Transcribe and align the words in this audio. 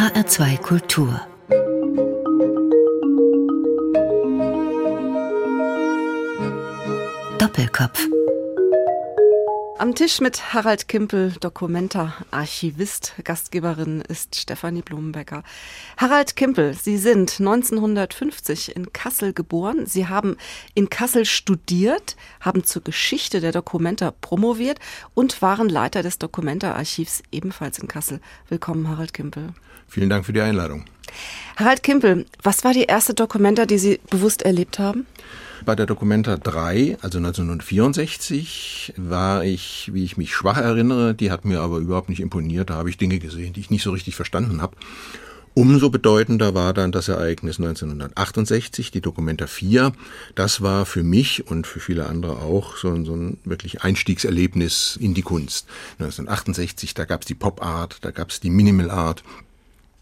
HR2 0.00 0.56
Kultur 0.62 1.20
Doppelkopf 7.36 8.08
am 9.76 9.94
Tisch 9.94 10.20
mit 10.20 10.52
Harald 10.52 10.88
Kimpel, 10.88 11.32
Dokumenta, 11.40 12.14
Archivist. 12.30 13.14
Gastgeberin 13.24 14.02
ist 14.02 14.36
Stefanie 14.36 14.82
Blumenbecker. 14.82 15.42
Harald 15.96 16.36
Kimpel, 16.36 16.74
Sie 16.74 16.98
sind 16.98 17.40
1950 17.40 18.76
in 18.76 18.92
Kassel 18.92 19.32
geboren. 19.32 19.86
Sie 19.86 20.06
haben 20.06 20.36
in 20.74 20.90
Kassel 20.90 21.24
studiert, 21.24 22.16
haben 22.40 22.64
zur 22.64 22.82
Geschichte 22.82 23.40
der 23.40 23.52
Dokumenta 23.52 24.10
promoviert 24.10 24.78
und 25.14 25.40
waren 25.40 25.70
Leiter 25.70 26.02
des 26.02 26.18
Dokumenta-Archivs 26.18 27.22
ebenfalls 27.32 27.78
in 27.78 27.88
Kassel. 27.88 28.20
Willkommen, 28.48 28.86
Harald 28.88 29.14
Kimpel. 29.14 29.54
Vielen 29.90 30.08
Dank 30.08 30.24
für 30.24 30.32
die 30.32 30.40
Einladung. 30.40 30.84
Harald 31.56 31.82
Kimpel, 31.82 32.24
was 32.44 32.62
war 32.62 32.72
die 32.72 32.84
erste 32.84 33.12
Dokumenta, 33.12 33.66
die 33.66 33.78
Sie 33.78 34.00
bewusst 34.08 34.42
erlebt 34.42 34.78
haben? 34.78 35.04
Bei 35.66 35.74
der 35.74 35.84
Documenta 35.84 36.36
3, 36.36 36.98
also 37.02 37.18
1964, 37.18 38.94
war 38.96 39.44
ich, 39.44 39.90
wie 39.92 40.04
ich 40.04 40.16
mich 40.16 40.32
schwach 40.32 40.56
erinnere, 40.56 41.14
die 41.14 41.30
hat 41.30 41.44
mir 41.44 41.60
aber 41.60 41.78
überhaupt 41.78 42.08
nicht 42.08 42.20
imponiert. 42.20 42.70
Da 42.70 42.74
habe 42.74 42.88
ich 42.88 42.98
Dinge 42.98 43.18
gesehen, 43.18 43.52
die 43.52 43.60
ich 43.60 43.70
nicht 43.70 43.82
so 43.82 43.90
richtig 43.90 44.14
verstanden 44.14 44.62
habe. 44.62 44.76
Umso 45.52 45.90
bedeutender 45.90 46.54
war 46.54 46.72
dann 46.72 46.92
das 46.92 47.08
Ereignis 47.08 47.58
1968, 47.58 48.92
die 48.92 49.00
Documenta 49.00 49.48
4. 49.48 49.92
Das 50.36 50.62
war 50.62 50.86
für 50.86 51.02
mich 51.02 51.48
und 51.48 51.66
für 51.66 51.80
viele 51.80 52.06
andere 52.06 52.36
auch 52.36 52.76
so 52.76 52.88
ein, 52.88 53.04
so 53.04 53.14
ein 53.14 53.38
wirklich 53.44 53.82
Einstiegserlebnis 53.82 54.96
in 55.00 55.12
die 55.12 55.22
Kunst. 55.22 55.66
1968, 55.98 56.94
da 56.94 57.04
gab 57.04 57.22
es 57.22 57.26
die 57.26 57.34
Pop 57.34 57.62
Art, 57.62 57.98
da 58.02 58.12
gab 58.12 58.30
es 58.30 58.38
die 58.38 58.50
Minimal 58.50 58.90
Art, 58.90 59.24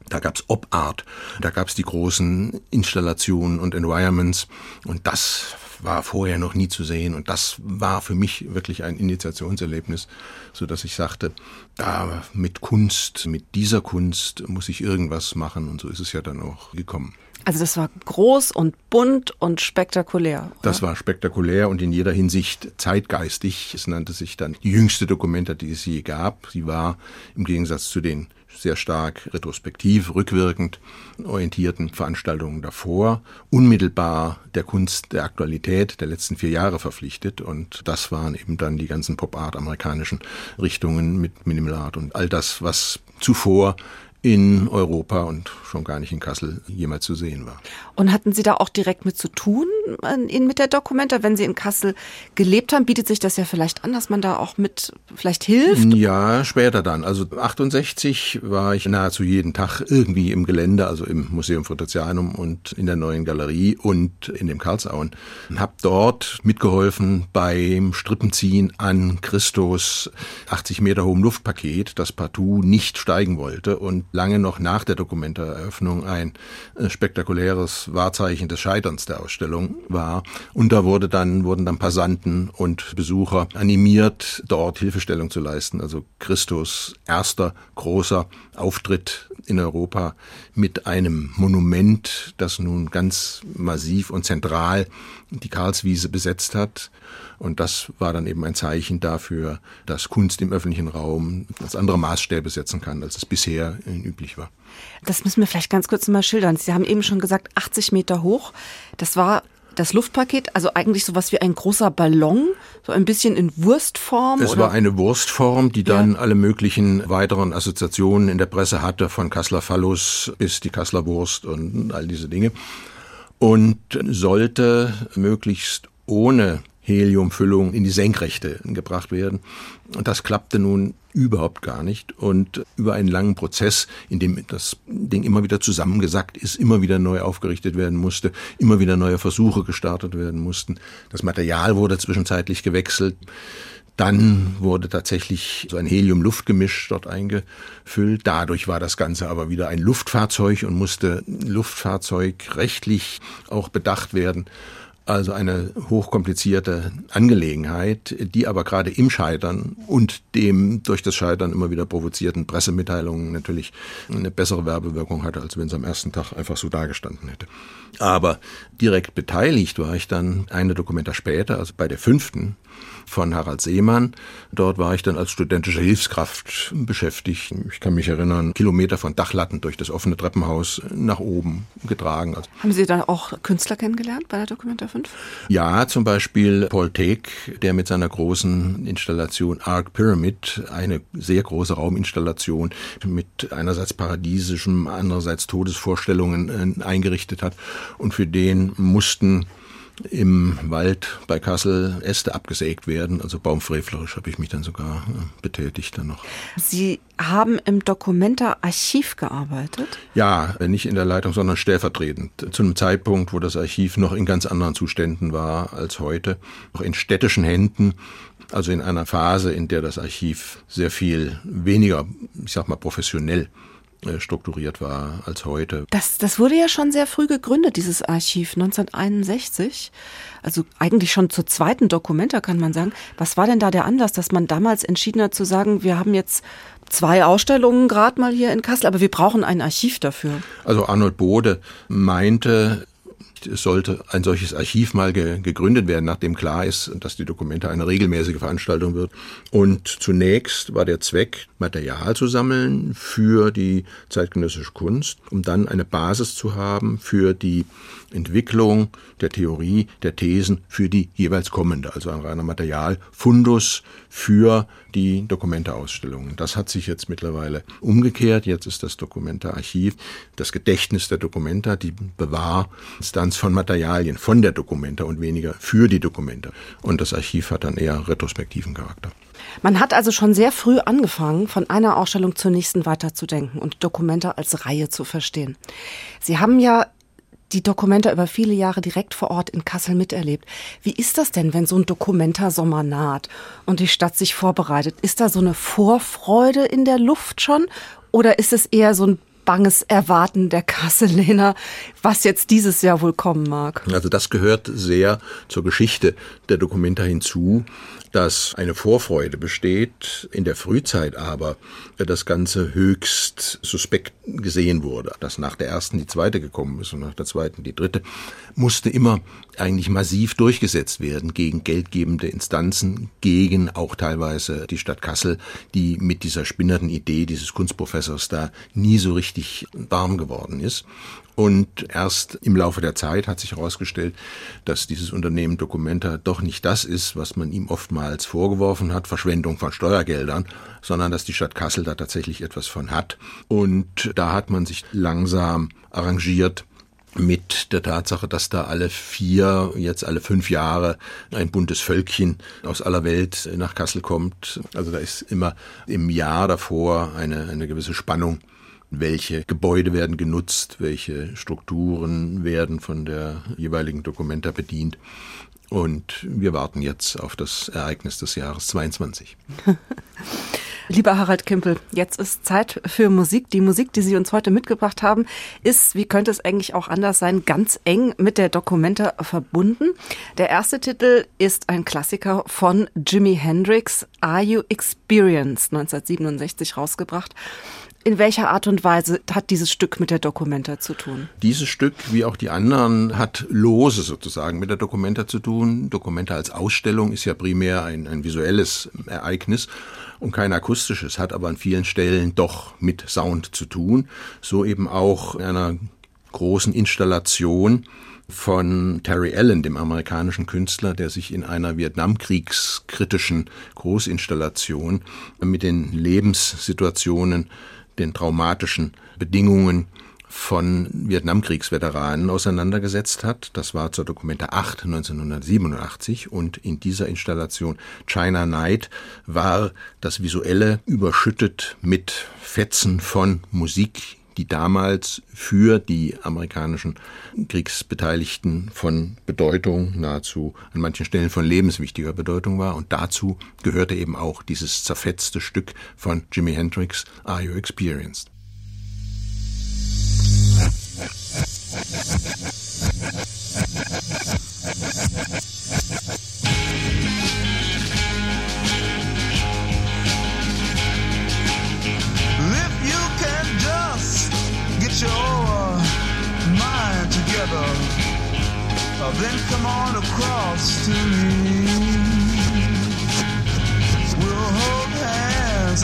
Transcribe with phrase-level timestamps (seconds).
[0.08, 1.04] da gab's Op-Art,
[1.40, 4.48] da gab's die großen Installationen und Environments
[4.84, 8.96] und das war vorher noch nie zu sehen und das war für mich wirklich ein
[8.96, 10.08] Initiationserlebnis,
[10.52, 11.32] so dass ich sagte,
[11.76, 16.20] da mit Kunst, mit dieser Kunst muss ich irgendwas machen und so ist es ja
[16.20, 17.14] dann auch gekommen.
[17.44, 20.50] Also das war groß und bunt und spektakulär.
[20.50, 20.60] Oder?
[20.62, 23.72] Das war spektakulär und in jeder Hinsicht zeitgeistig.
[23.74, 26.48] Es nannte sich dann die jüngste Dokumenta, die es je gab.
[26.52, 26.98] Sie war
[27.36, 28.26] im Gegensatz zu den
[28.62, 30.80] sehr stark retrospektiv, rückwirkend
[31.24, 37.40] orientierten Veranstaltungen davor, unmittelbar der Kunst der Aktualität der letzten vier Jahre verpflichtet.
[37.40, 40.20] Und das waren eben dann die ganzen Pop-Art amerikanischen
[40.60, 43.76] Richtungen mit Minimal Art und all das, was zuvor
[44.20, 47.60] in Europa und schon gar nicht in Kassel jemals zu sehen war.
[47.94, 49.66] Und hatten Sie da auch direkt mit zu tun
[50.28, 51.22] in, mit der Dokumenta?
[51.22, 51.94] Wenn Sie in Kassel
[52.34, 55.94] gelebt haben, bietet sich das ja vielleicht an, dass man da auch mit vielleicht hilft?
[55.94, 57.04] Ja, später dann.
[57.04, 62.72] Also 68 war ich nahezu jeden Tag irgendwie im Gelände, also im Museum Frutizianum und
[62.72, 65.12] in der neuen Galerie und in dem Karlsauen.
[65.48, 70.10] Und habe dort mitgeholfen beim Strippenziehen an Christus
[70.48, 76.04] 80 Meter hohem Luftpaket, das partout nicht steigen wollte und lange noch nach der Dokumenteröffnung
[76.06, 76.32] ein
[76.76, 80.22] äh, spektakuläres Wahrzeichen des Scheiterns der Ausstellung war.
[80.54, 85.80] Und da wurde dann, wurden dann Passanten und Besucher animiert, dort Hilfestellung zu leisten.
[85.80, 88.26] Also Christus erster großer
[88.56, 90.14] Auftritt in Europa
[90.54, 94.86] mit einem Monument, das nun ganz massiv und zentral
[95.30, 96.90] die Karlswiese besetzt hat.
[97.38, 101.98] Und das war dann eben ein Zeichen dafür, dass Kunst im öffentlichen Raum als andere
[101.98, 104.50] Maßstäbe setzen kann, als es bisher üblich war.
[105.04, 106.56] Das müssen wir vielleicht ganz kurz mal schildern.
[106.56, 108.52] Sie haben eben schon gesagt, 80 Meter hoch.
[108.96, 109.42] Das war
[109.78, 112.48] das Luftpaket, also eigentlich sowas wie ein großer Ballon,
[112.84, 114.42] so ein bisschen in Wurstform?
[114.42, 114.62] Es oder?
[114.62, 116.18] war eine Wurstform, die dann ja.
[116.18, 121.44] alle möglichen weiteren Assoziationen in der Presse hatte, von Kassler Phallus bis die Kassler Wurst
[121.44, 122.50] und all diese Dinge.
[123.38, 123.78] Und
[124.08, 129.40] sollte möglichst ohne Heliumfüllung in die Senkrechte gebracht werden.
[129.96, 132.16] Und das klappte nun überhaupt gar nicht.
[132.18, 136.98] Und über einen langen Prozess, in dem das Ding immer wieder zusammengesackt ist, immer wieder
[136.98, 140.76] neu aufgerichtet werden musste, immer wieder neue Versuche gestartet werden mussten.
[141.10, 143.16] Das Material wurde zwischenzeitlich gewechselt.
[143.96, 148.20] Dann wurde tatsächlich so ein Helium-Luft-Gemisch dort eingefüllt.
[148.24, 154.44] Dadurch war das Ganze aber wieder ein Luftfahrzeug und musste luftfahrzeugrechtlich auch bedacht werden.
[155.08, 161.70] Also eine hochkomplizierte Angelegenheit, die aber gerade im Scheitern und dem durch das Scheitern immer
[161.70, 163.72] wieder provozierten Pressemitteilungen natürlich
[164.14, 167.46] eine bessere Werbewirkung hatte, als wenn es am ersten Tag einfach so dagestanden hätte.
[167.98, 168.38] Aber
[168.82, 172.56] direkt beteiligt war ich dann eine Dokumenta später, also bei der fünften,
[173.08, 174.14] von Harald Seemann.
[174.52, 177.54] Dort war ich dann als studentische Hilfskraft beschäftigt.
[177.70, 182.36] Ich kann mich erinnern, Kilometer von Dachlatten durch das offene Treppenhaus nach oben getragen.
[182.36, 185.08] Also Haben Sie dann auch Künstler kennengelernt bei der Documenta 5?
[185.48, 187.28] Ja, zum Beispiel Paul Teek,
[187.62, 192.70] der mit seiner großen Installation Arc Pyramid, eine sehr große Rauminstallation
[193.04, 197.54] mit einerseits paradiesischem, andererseits Todesvorstellungen äh, eingerichtet hat.
[197.98, 199.46] Und für den mussten
[200.10, 203.20] im Wald bei Kassel Äste abgesägt werden.
[203.20, 206.24] Also baumfrevlerisch habe ich mich dann sogar äh, betätigt dann noch.
[206.56, 209.98] Sie haben im Dokumenta-Archiv gearbeitet?
[210.14, 212.54] Ja, nicht in der Leitung, sondern stellvertretend.
[212.54, 216.36] Zu einem Zeitpunkt, wo das Archiv noch in ganz anderen Zuständen war als heute.
[216.74, 217.94] Noch in städtischen Händen.
[218.52, 222.06] Also in einer Phase, in der das Archiv sehr viel weniger,
[222.44, 223.48] ich sag mal, professionell äh,
[224.18, 225.86] strukturiert war als heute.
[225.90, 229.90] Das, das wurde ja schon sehr früh gegründet, dieses Archiv, 1961.
[230.42, 232.92] Also eigentlich schon zur zweiten Dokumenta, kann man sagen.
[233.16, 236.14] Was war denn da der Anlass, dass man damals entschieden hat zu sagen, wir haben
[236.14, 236.44] jetzt
[236.88, 240.42] zwei Ausstellungen gerade mal hier in Kassel, aber wir brauchen ein Archiv dafür.
[240.64, 242.86] Also Arnold Bode meinte,
[243.44, 247.86] sollte ein solches Archiv mal ge gegründet werden, nachdem klar ist, dass die Dokumente eine
[247.86, 249.12] regelmäßige Veranstaltung wird.
[249.50, 255.84] Und zunächst war der Zweck, Material zu sammeln für die zeitgenössische Kunst, um dann eine
[255.84, 257.64] Basis zu haben für die
[258.12, 258.88] Entwicklung
[259.20, 266.36] der Theorie, der Thesen für die jeweils kommende, also ein reiner Materialfundus für die Dokumenteausstellungen.
[266.36, 268.46] Das hat sich jetzt mittlerweile umgekehrt.
[268.46, 269.96] Jetzt ist das Dokumentearchiv
[270.36, 271.92] das Gedächtnis der Dokumenta, die
[273.28, 276.52] Bewahrinstanz von Materialien von der Dokumenta und weniger für die Dokumente.
[276.82, 279.10] Und das Archiv hat dann eher retrospektiven Charakter.
[279.62, 284.36] Man hat also schon sehr früh angefangen, von einer Ausstellung zur nächsten weiterzudenken und Dokumente
[284.38, 285.56] als Reihe zu verstehen.
[286.20, 286.86] Sie haben ja
[287.52, 290.44] die Dokumenta über viele Jahre direkt vor Ort in Kassel miterlebt.
[290.82, 293.28] Wie ist das denn, wenn so ein Dokumenta-Sommer naht
[293.64, 294.96] und die Stadt sich vorbereitet?
[295.00, 297.66] Ist da so eine Vorfreude in der Luft schon?
[298.10, 301.54] Oder ist es eher so ein banges Erwarten der Kasseler,
[302.02, 303.82] was jetzt dieses Jahr wohl kommen mag?
[303.90, 306.14] Also das gehört sehr zur Geschichte
[306.50, 307.64] der Dokumenta hinzu
[308.12, 311.56] dass eine Vorfreude besteht, in der Frühzeit aber
[312.06, 315.12] das Ganze höchst suspekt gesehen wurde.
[315.20, 318.02] Dass nach der ersten die zweite gekommen ist und nach der zweiten die dritte,
[318.54, 319.20] musste immer
[319.56, 325.38] eigentlich massiv durchgesetzt werden gegen geldgebende Instanzen, gegen auch teilweise die Stadt Kassel,
[325.74, 330.84] die mit dieser spinnerten Idee dieses Kunstprofessors da nie so richtig warm geworden ist.
[331.38, 334.16] Und erst im Laufe der Zeit hat sich herausgestellt,
[334.64, 339.56] dass dieses Unternehmen Documenta doch nicht das ist, was man ihm oftmals vorgeworfen hat, Verschwendung
[339.56, 340.46] von Steuergeldern,
[340.82, 343.18] sondern dass die Stadt Kassel da tatsächlich etwas von hat.
[343.48, 346.64] Und da hat man sich langsam arrangiert,
[347.14, 350.98] mit der Tatsache, dass da alle vier, jetzt alle fünf Jahre
[351.32, 354.60] ein buntes Völkchen aus aller Welt nach Kassel kommt.
[354.74, 358.40] Also da ist immer im Jahr davor eine, eine gewisse Spannung
[358.90, 364.96] welche Gebäude werden genutzt, welche Strukturen werden von der jeweiligen Dokumenta bedient.
[365.68, 369.36] Und wir warten jetzt auf das Ereignis des Jahres 22.
[370.90, 373.50] Lieber Harald Kimpel, jetzt ist Zeit für Musik.
[373.50, 375.26] Die Musik, die Sie uns heute mitgebracht haben,
[375.62, 379.90] ist, wie könnte es eigentlich auch anders sein, ganz eng mit der Dokumenta verbunden.
[380.38, 387.34] Der erste Titel ist ein Klassiker von Jimi Hendrix, Are You Experienced, 1967 rausgebracht.
[388.04, 391.28] In welcher Art und Weise hat dieses Stück mit der Dokumenta zu tun?
[391.42, 395.90] Dieses Stück, wie auch die anderen, hat lose sozusagen mit der Dokumenta zu tun.
[395.90, 399.68] Dokumenta als Ausstellung ist ja primär ein, ein visuelles Ereignis
[400.20, 404.08] und kein akustisches, hat aber an vielen Stellen doch mit Sound zu tun.
[404.40, 405.76] So eben auch einer
[406.32, 407.86] großen Installation
[408.28, 415.02] von Terry Allen, dem amerikanischen Künstler, der sich in einer Vietnamkriegskritischen Großinstallation
[415.40, 417.48] mit den Lebenssituationen
[417.98, 419.86] den traumatischen Bedingungen
[420.38, 423.50] von Vietnamkriegsveteranen auseinandergesetzt hat.
[423.52, 427.76] Das war zur Dokumente 8 1987 und in dieser Installation
[428.06, 428.88] China Night
[429.26, 436.94] war das Visuelle überschüttet mit Fetzen von Musik, die damals für die amerikanischen
[437.48, 442.76] Kriegsbeteiligten von Bedeutung, nahezu an manchen Stellen von lebenswichtiger Bedeutung war.
[442.76, 448.30] Und dazu gehörte eben auch dieses zerfetzte Stück von Jimi Hendrix, Are You Experienced?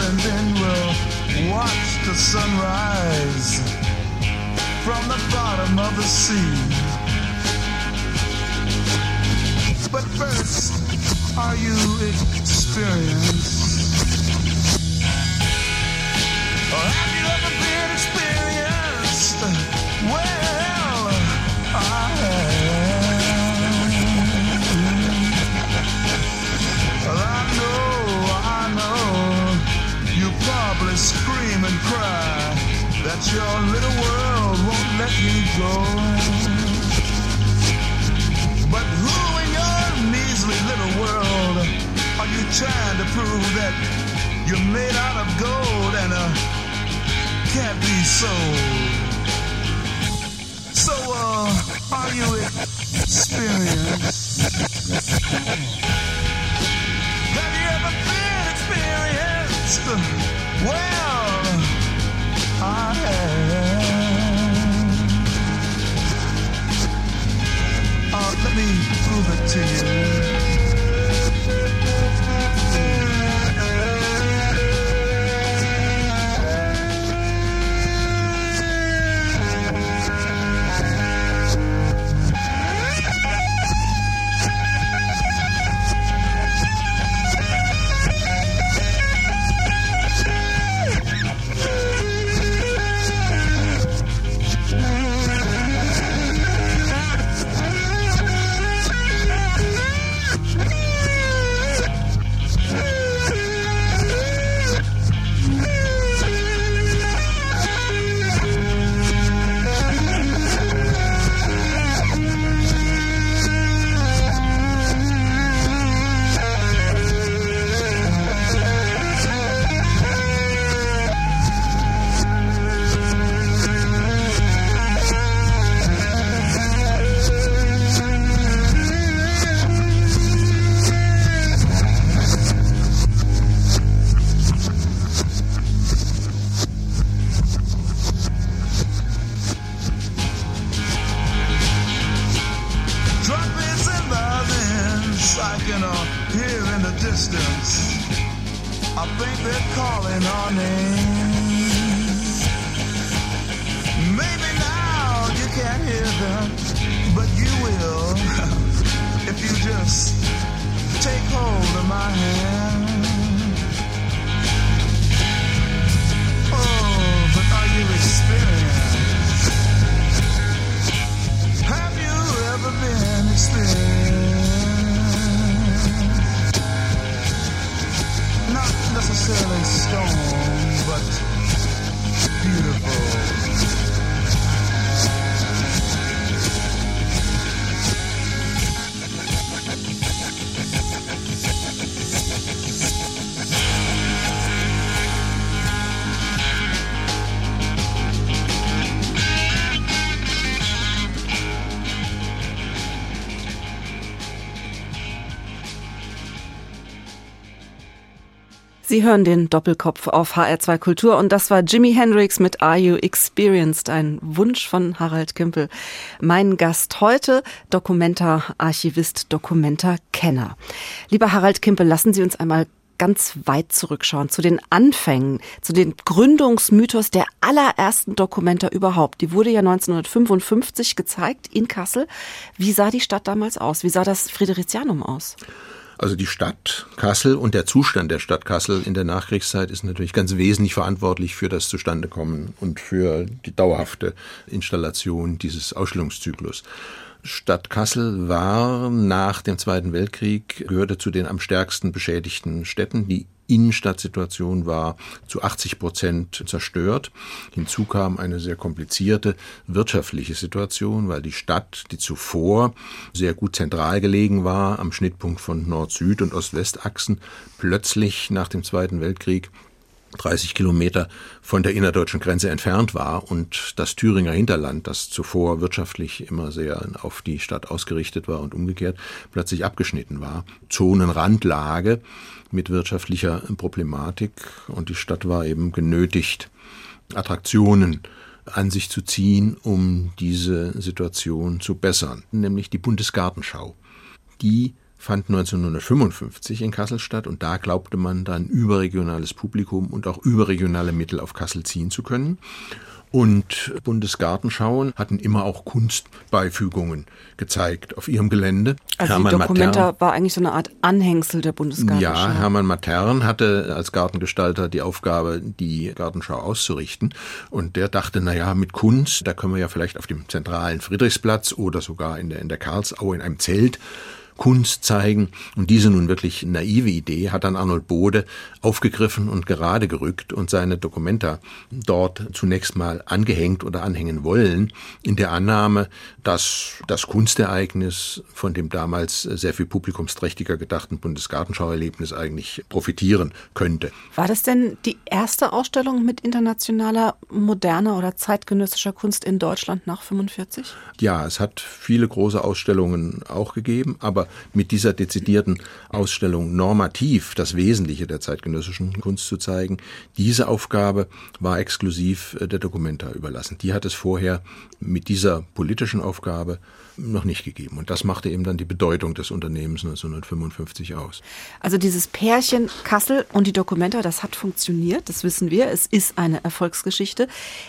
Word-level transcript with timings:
And 0.00 0.18
then 0.18 0.54
we'll 0.54 1.50
watch 1.50 2.06
the 2.06 2.14
sunrise 2.14 3.83
from 4.84 5.08
the 5.08 5.16
bottom 5.32 5.78
of 5.78 5.96
the 5.96 6.02
sea. 6.02 6.52
But 9.90 10.04
first, 10.20 10.74
are 11.38 11.56
you 11.56 11.72
experienced? 12.04 13.64
Or 16.68 16.84
have 16.96 17.12
you 17.16 17.24
ever 17.34 17.52
been 17.64 17.90
experienced? 17.96 19.40
Well, 20.12 21.02
I 21.72 22.12
Well, 27.06 27.20
I 27.24 27.42
know, 27.56 27.88
I 28.36 28.62
know, 28.78 29.00
you 30.20 30.28
probably 30.44 30.96
scream 30.96 31.64
and 31.64 31.78
cry 31.88 32.34
that 33.04 33.20
your 33.32 33.72
little 33.72 34.02
world 34.02 34.13
But 35.54 35.62
who 38.98 39.14
in 39.38 39.46
your 39.54 40.10
measly 40.10 40.58
little 40.66 40.90
world 41.00 41.62
are 42.18 42.26
you 42.26 42.42
trying 42.50 42.98
to 42.98 43.06
prove 43.14 43.46
that 43.54 43.70
you're 44.48 44.58
made 44.74 44.96
out 44.96 45.16
of 45.22 45.28
gold 45.38 45.94
and 45.94 46.12
uh, 46.12 46.34
can't 47.54 47.80
be 47.80 48.02
sold? 48.02 48.58
So, 50.74 50.92
uh, 51.14 51.54
are 51.92 52.12
you 52.12 52.34
experienced? 52.98 54.40
Have 57.30 57.54
you 57.54 57.66
ever 57.78 57.94
been 58.10 58.42
experienced? 58.50 59.86
Well, 60.66 60.94
Let 68.44 68.54
me 68.56 68.66
prove 69.06 69.26
it 69.30 69.48
to 69.48 69.58
you. 69.58 70.23
I 149.04 149.06
think 149.18 149.36
they're 149.44 149.68
calling 149.76 150.24
our 150.24 150.50
names. 150.52 152.48
Maybe 154.16 154.50
now 154.56 155.28
you 155.38 155.46
can't 155.52 155.82
hear 155.84 156.08
them, 156.24 156.48
but 157.14 157.28
you 157.36 157.52
will 157.64 158.16
if 159.28 159.36
you 159.44 159.52
just 159.60 160.24
take 161.02 161.20
hold 161.36 161.76
of 161.80 161.86
my 161.86 162.10
hand. 162.22 162.84
Oh, 166.50 167.28
but 167.34 167.46
are 167.58 167.68
you 167.76 167.84
experienced? 168.00 168.96
Have 171.62 171.94
you 172.00 172.16
ever 172.54 172.70
been 172.80 173.32
experienced? 173.32 174.23
necessarily 178.94 179.64
stone. 179.64 180.63
Sie 208.94 209.02
hören 209.02 209.24
den 209.24 209.50
Doppelkopf 209.50 210.06
auf 210.06 210.36
HR2 210.36 210.78
Kultur 210.78 211.16
und 211.16 211.32
das 211.32 211.50
war 211.50 211.62
Jimi 211.62 211.92
Hendrix 211.92 212.38
mit 212.38 212.62
Are 212.62 212.78
You 212.78 212.94
Experienced? 212.94 213.90
Ein 213.90 214.20
Wunsch 214.22 214.68
von 214.68 215.00
Harald 215.00 215.34
Kimpel. 215.34 215.68
Mein 216.20 216.56
Gast 216.56 217.00
heute, 217.00 217.42
Dokumenta-Archivist, 217.70 219.32
Dokumenta-Kenner. 219.32 220.56
Lieber 221.08 221.32
Harald 221.32 221.60
Kimpel, 221.60 221.88
lassen 221.88 222.14
Sie 222.14 222.22
uns 222.22 222.36
einmal 222.36 222.68
ganz 222.96 223.36
weit 223.46 223.72
zurückschauen, 223.72 224.28
zu 224.28 224.42
den 224.42 224.60
Anfängen, 224.70 225.40
zu 225.60 225.72
den 225.72 225.96
Gründungsmythos 226.04 227.10
der 227.10 227.26
allerersten 227.40 228.14
Dokumenta 228.14 228.68
überhaupt. 228.68 229.22
Die 229.22 229.32
wurde 229.32 229.50
ja 229.50 229.58
1955 229.58 230.94
gezeigt 230.94 231.48
in 231.52 231.66
Kassel. 231.66 232.06
Wie 232.58 232.70
sah 232.70 232.92
die 232.92 233.00
Stadt 233.00 233.26
damals 233.26 233.58
aus? 233.58 233.82
Wie 233.82 233.88
sah 233.88 234.04
das 234.04 234.30
Fridericianum 234.30 235.02
aus? 235.02 235.34
Also 235.98 236.16
die 236.16 236.26
Stadt 236.26 236.86
Kassel 236.96 237.36
und 237.36 237.54
der 237.54 237.66
Zustand 237.66 238.10
der 238.10 238.18
Stadt 238.18 238.44
Kassel 238.44 238.82
in 238.84 238.94
der 238.94 239.04
Nachkriegszeit 239.04 239.70
ist 239.70 239.84
natürlich 239.84 240.12
ganz 240.12 240.36
wesentlich 240.36 240.74
verantwortlich 240.74 241.34
für 241.34 241.48
das 241.48 241.68
Zustandekommen 241.68 242.54
und 242.60 242.80
für 242.80 243.26
die 243.46 243.54
dauerhafte 243.54 244.14
Installation 244.46 245.38
dieses 245.38 245.72
Ausstellungszyklus. 245.72 246.62
Stadt 247.22 247.70
Kassel 247.70 248.28
war 248.28 248.90
nach 248.90 249.40
dem 249.40 249.56
Zweiten 249.56 249.92
Weltkrieg, 249.92 250.66
gehörte 250.68 250.98
zu 250.98 251.10
den 251.10 251.26
am 251.26 251.40
stärksten 251.40 251.90
beschädigten 251.90 252.66
Städten. 252.66 253.08
Die 253.08 253.26
Innenstadtsituation 253.46 254.66
war 254.66 254.96
zu 255.26 255.42
80 255.42 255.78
Prozent 255.78 256.42
zerstört. 256.46 257.10
Hinzu 257.52 257.84
kam 257.84 258.18
eine 258.18 258.40
sehr 258.40 258.56
komplizierte 258.56 259.36
wirtschaftliche 259.66 260.34
Situation, 260.34 261.08
weil 261.08 261.22
die 261.22 261.32
Stadt, 261.32 261.84
die 261.90 261.98
zuvor 261.98 262.74
sehr 263.12 263.34
gut 263.34 263.56
zentral 263.56 264.00
gelegen 264.00 264.44
war, 264.44 264.78
am 264.78 264.92
Schnittpunkt 264.92 265.40
von 265.40 265.68
Nord-Süd- 265.68 266.22
und 266.22 266.34
Ost-West-Achsen, 266.34 267.20
plötzlich 267.58 268.30
nach 268.30 268.48
dem 268.48 268.64
Zweiten 268.64 269.00
Weltkrieg 269.00 269.50
30 270.16 270.54
Kilometer 270.54 271.08
von 271.42 271.62
der 271.62 271.74
innerdeutschen 271.74 272.20
Grenze 272.20 272.50
entfernt 272.50 272.94
war 272.94 273.30
und 273.30 273.74
das 273.76 273.96
Thüringer 273.96 274.32
Hinterland, 274.32 274.86
das 274.86 275.10
zuvor 275.10 275.60
wirtschaftlich 275.60 276.28
immer 276.28 276.52
sehr 276.52 276.86
auf 277.02 277.22
die 277.22 277.38
Stadt 277.38 277.70
ausgerichtet 277.70 278.28
war 278.28 278.40
und 278.40 278.54
umgekehrt, 278.54 278.98
plötzlich 279.32 279.64
abgeschnitten 279.64 280.20
war. 280.20 280.44
Zonenrandlage 280.68 282.00
mit 282.50 282.70
wirtschaftlicher 282.70 283.42
Problematik 283.56 284.32
und 284.68 284.88
die 284.88 284.94
Stadt 284.94 285.28
war 285.28 285.44
eben 285.46 285.72
genötigt, 285.72 286.50
Attraktionen 287.14 288.00
an 288.46 288.70
sich 288.70 288.90
zu 288.90 289.02
ziehen, 289.02 289.56
um 289.62 290.12
diese 290.18 290.80
Situation 290.80 291.60
zu 291.60 291.74
bessern, 291.74 292.24
nämlich 292.30 292.70
die 292.70 292.78
Bundesgartenschau. 292.78 293.74
Die 294.42 294.74
fand 294.96 295.28
1955 295.28 296.62
in 296.62 296.70
Kassel 296.70 296.98
statt 296.98 297.26
und 297.26 297.42
da 297.42 297.56
glaubte 297.58 297.96
man 297.96 298.24
dann 298.24 298.46
überregionales 298.46 299.34
Publikum 299.34 299.88
und 299.88 300.06
auch 300.06 300.18
überregionale 300.24 300.92
Mittel 300.92 301.20
auf 301.20 301.34
Kassel 301.34 301.62
ziehen 301.62 301.90
zu 301.90 302.02
können. 302.02 302.38
Und 303.14 303.72
Bundesgartenschauen 303.84 304.92
hatten 304.96 305.20
immer 305.20 305.44
auch 305.44 305.64
Kunstbeifügungen 305.64 307.06
gezeigt 307.36 307.96
auf 307.96 308.08
ihrem 308.08 308.28
Gelände. 308.28 308.74
Also 308.98 309.12
Hermann 309.12 309.32
die 309.32 309.38
Dokumenta 309.38 309.80
Matern, 309.80 310.00
war 310.00 310.12
eigentlich 310.14 310.34
so 310.34 310.40
eine 310.40 310.50
Art 310.50 310.70
Anhängsel 310.82 311.40
der 311.40 311.52
Bundesgartenschau. 311.52 312.12
Ja, 312.12 312.32
Hermann 312.32 312.66
Matern 312.66 313.22
hatte 313.22 313.72
als 313.76 313.92
Gartengestalter 313.92 314.68
die 314.68 314.82
Aufgabe, 314.82 315.40
die 315.40 315.92
Gartenschau 315.94 316.34
auszurichten. 316.38 317.14
Und 317.50 317.76
der 317.76 317.88
dachte, 317.88 318.20
na 318.20 318.34
ja, 318.34 318.52
mit 318.56 318.72
Kunst, 318.72 319.24
da 319.24 319.32
können 319.32 319.54
wir 319.54 319.60
ja 319.60 319.68
vielleicht 319.68 319.96
auf 319.96 320.08
dem 320.08 320.28
zentralen 320.28 320.80
Friedrichsplatz 320.80 321.52
oder 321.52 321.80
sogar 321.82 322.18
in 322.18 322.30
der, 322.30 322.40
in 322.40 322.48
der 322.48 322.58
Karlsau 322.58 323.12
in 323.12 323.22
einem 323.22 323.38
Zelt 323.38 323.78
Kunst 324.36 324.84
zeigen. 324.84 325.28
Und 325.56 325.70
diese 325.70 325.90
nun 325.90 326.08
wirklich 326.08 326.44
naive 326.44 326.90
Idee 326.90 327.30
hat 327.30 327.44
dann 327.44 327.56
Arnold 327.56 327.86
Bode 327.86 328.24
aufgegriffen 328.62 329.28
und 329.28 329.46
gerade 329.46 329.88
gerückt 329.88 330.32
und 330.32 330.50
seine 330.50 330.78
Dokumenta 330.78 331.38
dort 331.70 332.28
zunächst 332.32 332.76
mal 332.76 333.02
angehängt 333.06 333.64
oder 333.64 333.82
anhängen 333.82 334.24
wollen, 334.24 334.72
in 335.02 335.16
der 335.16 335.30
Annahme, 335.32 335.88
dass 336.22 336.82
das 336.86 337.06
Kunstereignis 337.06 338.22
von 338.32 338.54
dem 338.54 338.68
damals 338.68 339.22
sehr 339.22 339.54
viel 339.54 339.66
publikumsträchtiger 339.66 340.56
gedachten 340.56 340.98
Bundesgartenschauerlebnis 340.98 342.12
eigentlich 342.12 342.64
profitieren 342.68 343.32
könnte. 343.54 343.92
War 344.16 344.26
das 344.26 344.42
denn 344.42 344.76
die 344.84 344.96
erste 345.04 345.52
Ausstellung 345.52 346.04
mit 346.04 346.20
internationaler, 346.22 347.16
moderner 347.30 347.96
oder 347.96 348.16
zeitgenössischer 348.16 348.92
Kunst 348.92 349.24
in 349.24 349.38
Deutschland 349.38 349.86
nach 349.86 350.02
45? 350.02 350.66
Ja, 351.00 351.26
es 351.26 351.40
hat 351.40 351.60
viele 351.60 352.08
große 352.08 352.42
Ausstellungen 352.42 353.22
auch 353.28 353.54
gegeben, 353.54 353.96
aber 354.00 354.23
mit 354.52 354.70
dieser 354.70 354.92
dezidierten 354.92 355.58
Ausstellung 355.88 356.54
normativ 356.56 357.34
das 357.34 357.56
Wesentliche 357.56 358.06
der 358.06 358.20
zeitgenössischen 358.20 359.00
Kunst 359.00 359.26
zu 359.26 359.36
zeigen, 359.36 359.78
diese 360.16 360.48
Aufgabe 360.48 361.08
war 361.40 361.58
exklusiv 361.58 362.36
äh, 362.40 362.48
der 362.48 362.58
Documenta 362.58 363.10
überlassen. 363.12 363.58
Die 363.58 363.72
hat 363.72 363.84
es 363.84 363.94
vorher 363.94 364.42
mit 364.80 365.08
dieser 365.08 365.44
politischen 365.54 366.00
Aufgabe 366.00 366.58
noch 366.96 367.24
nicht 367.24 367.44
gegeben. 367.44 367.78
Und 367.78 367.90
das 367.90 368.04
machte 368.04 368.30
eben 368.30 368.44
dann 368.44 368.56
die 368.56 368.64
Bedeutung 368.64 369.14
des 369.14 369.30
Unternehmens 369.30 369.84
1955 369.84 370.94
aus. 370.94 371.22
Also 371.60 371.78
dieses 371.78 372.06
Pärchen 372.06 372.70
Kassel 372.84 373.26
und 373.32 373.46
die 373.46 373.52
Documenta, 373.52 374.02
das 374.02 374.22
hat 374.22 374.36
funktioniert, 374.36 375.08
das 375.08 375.24
wissen 375.24 375.50
wir. 375.50 375.68
Es 375.68 375.86
ist 375.86 376.18
eine 376.18 376.42
Erfolgsgeschichte. 376.44 377.28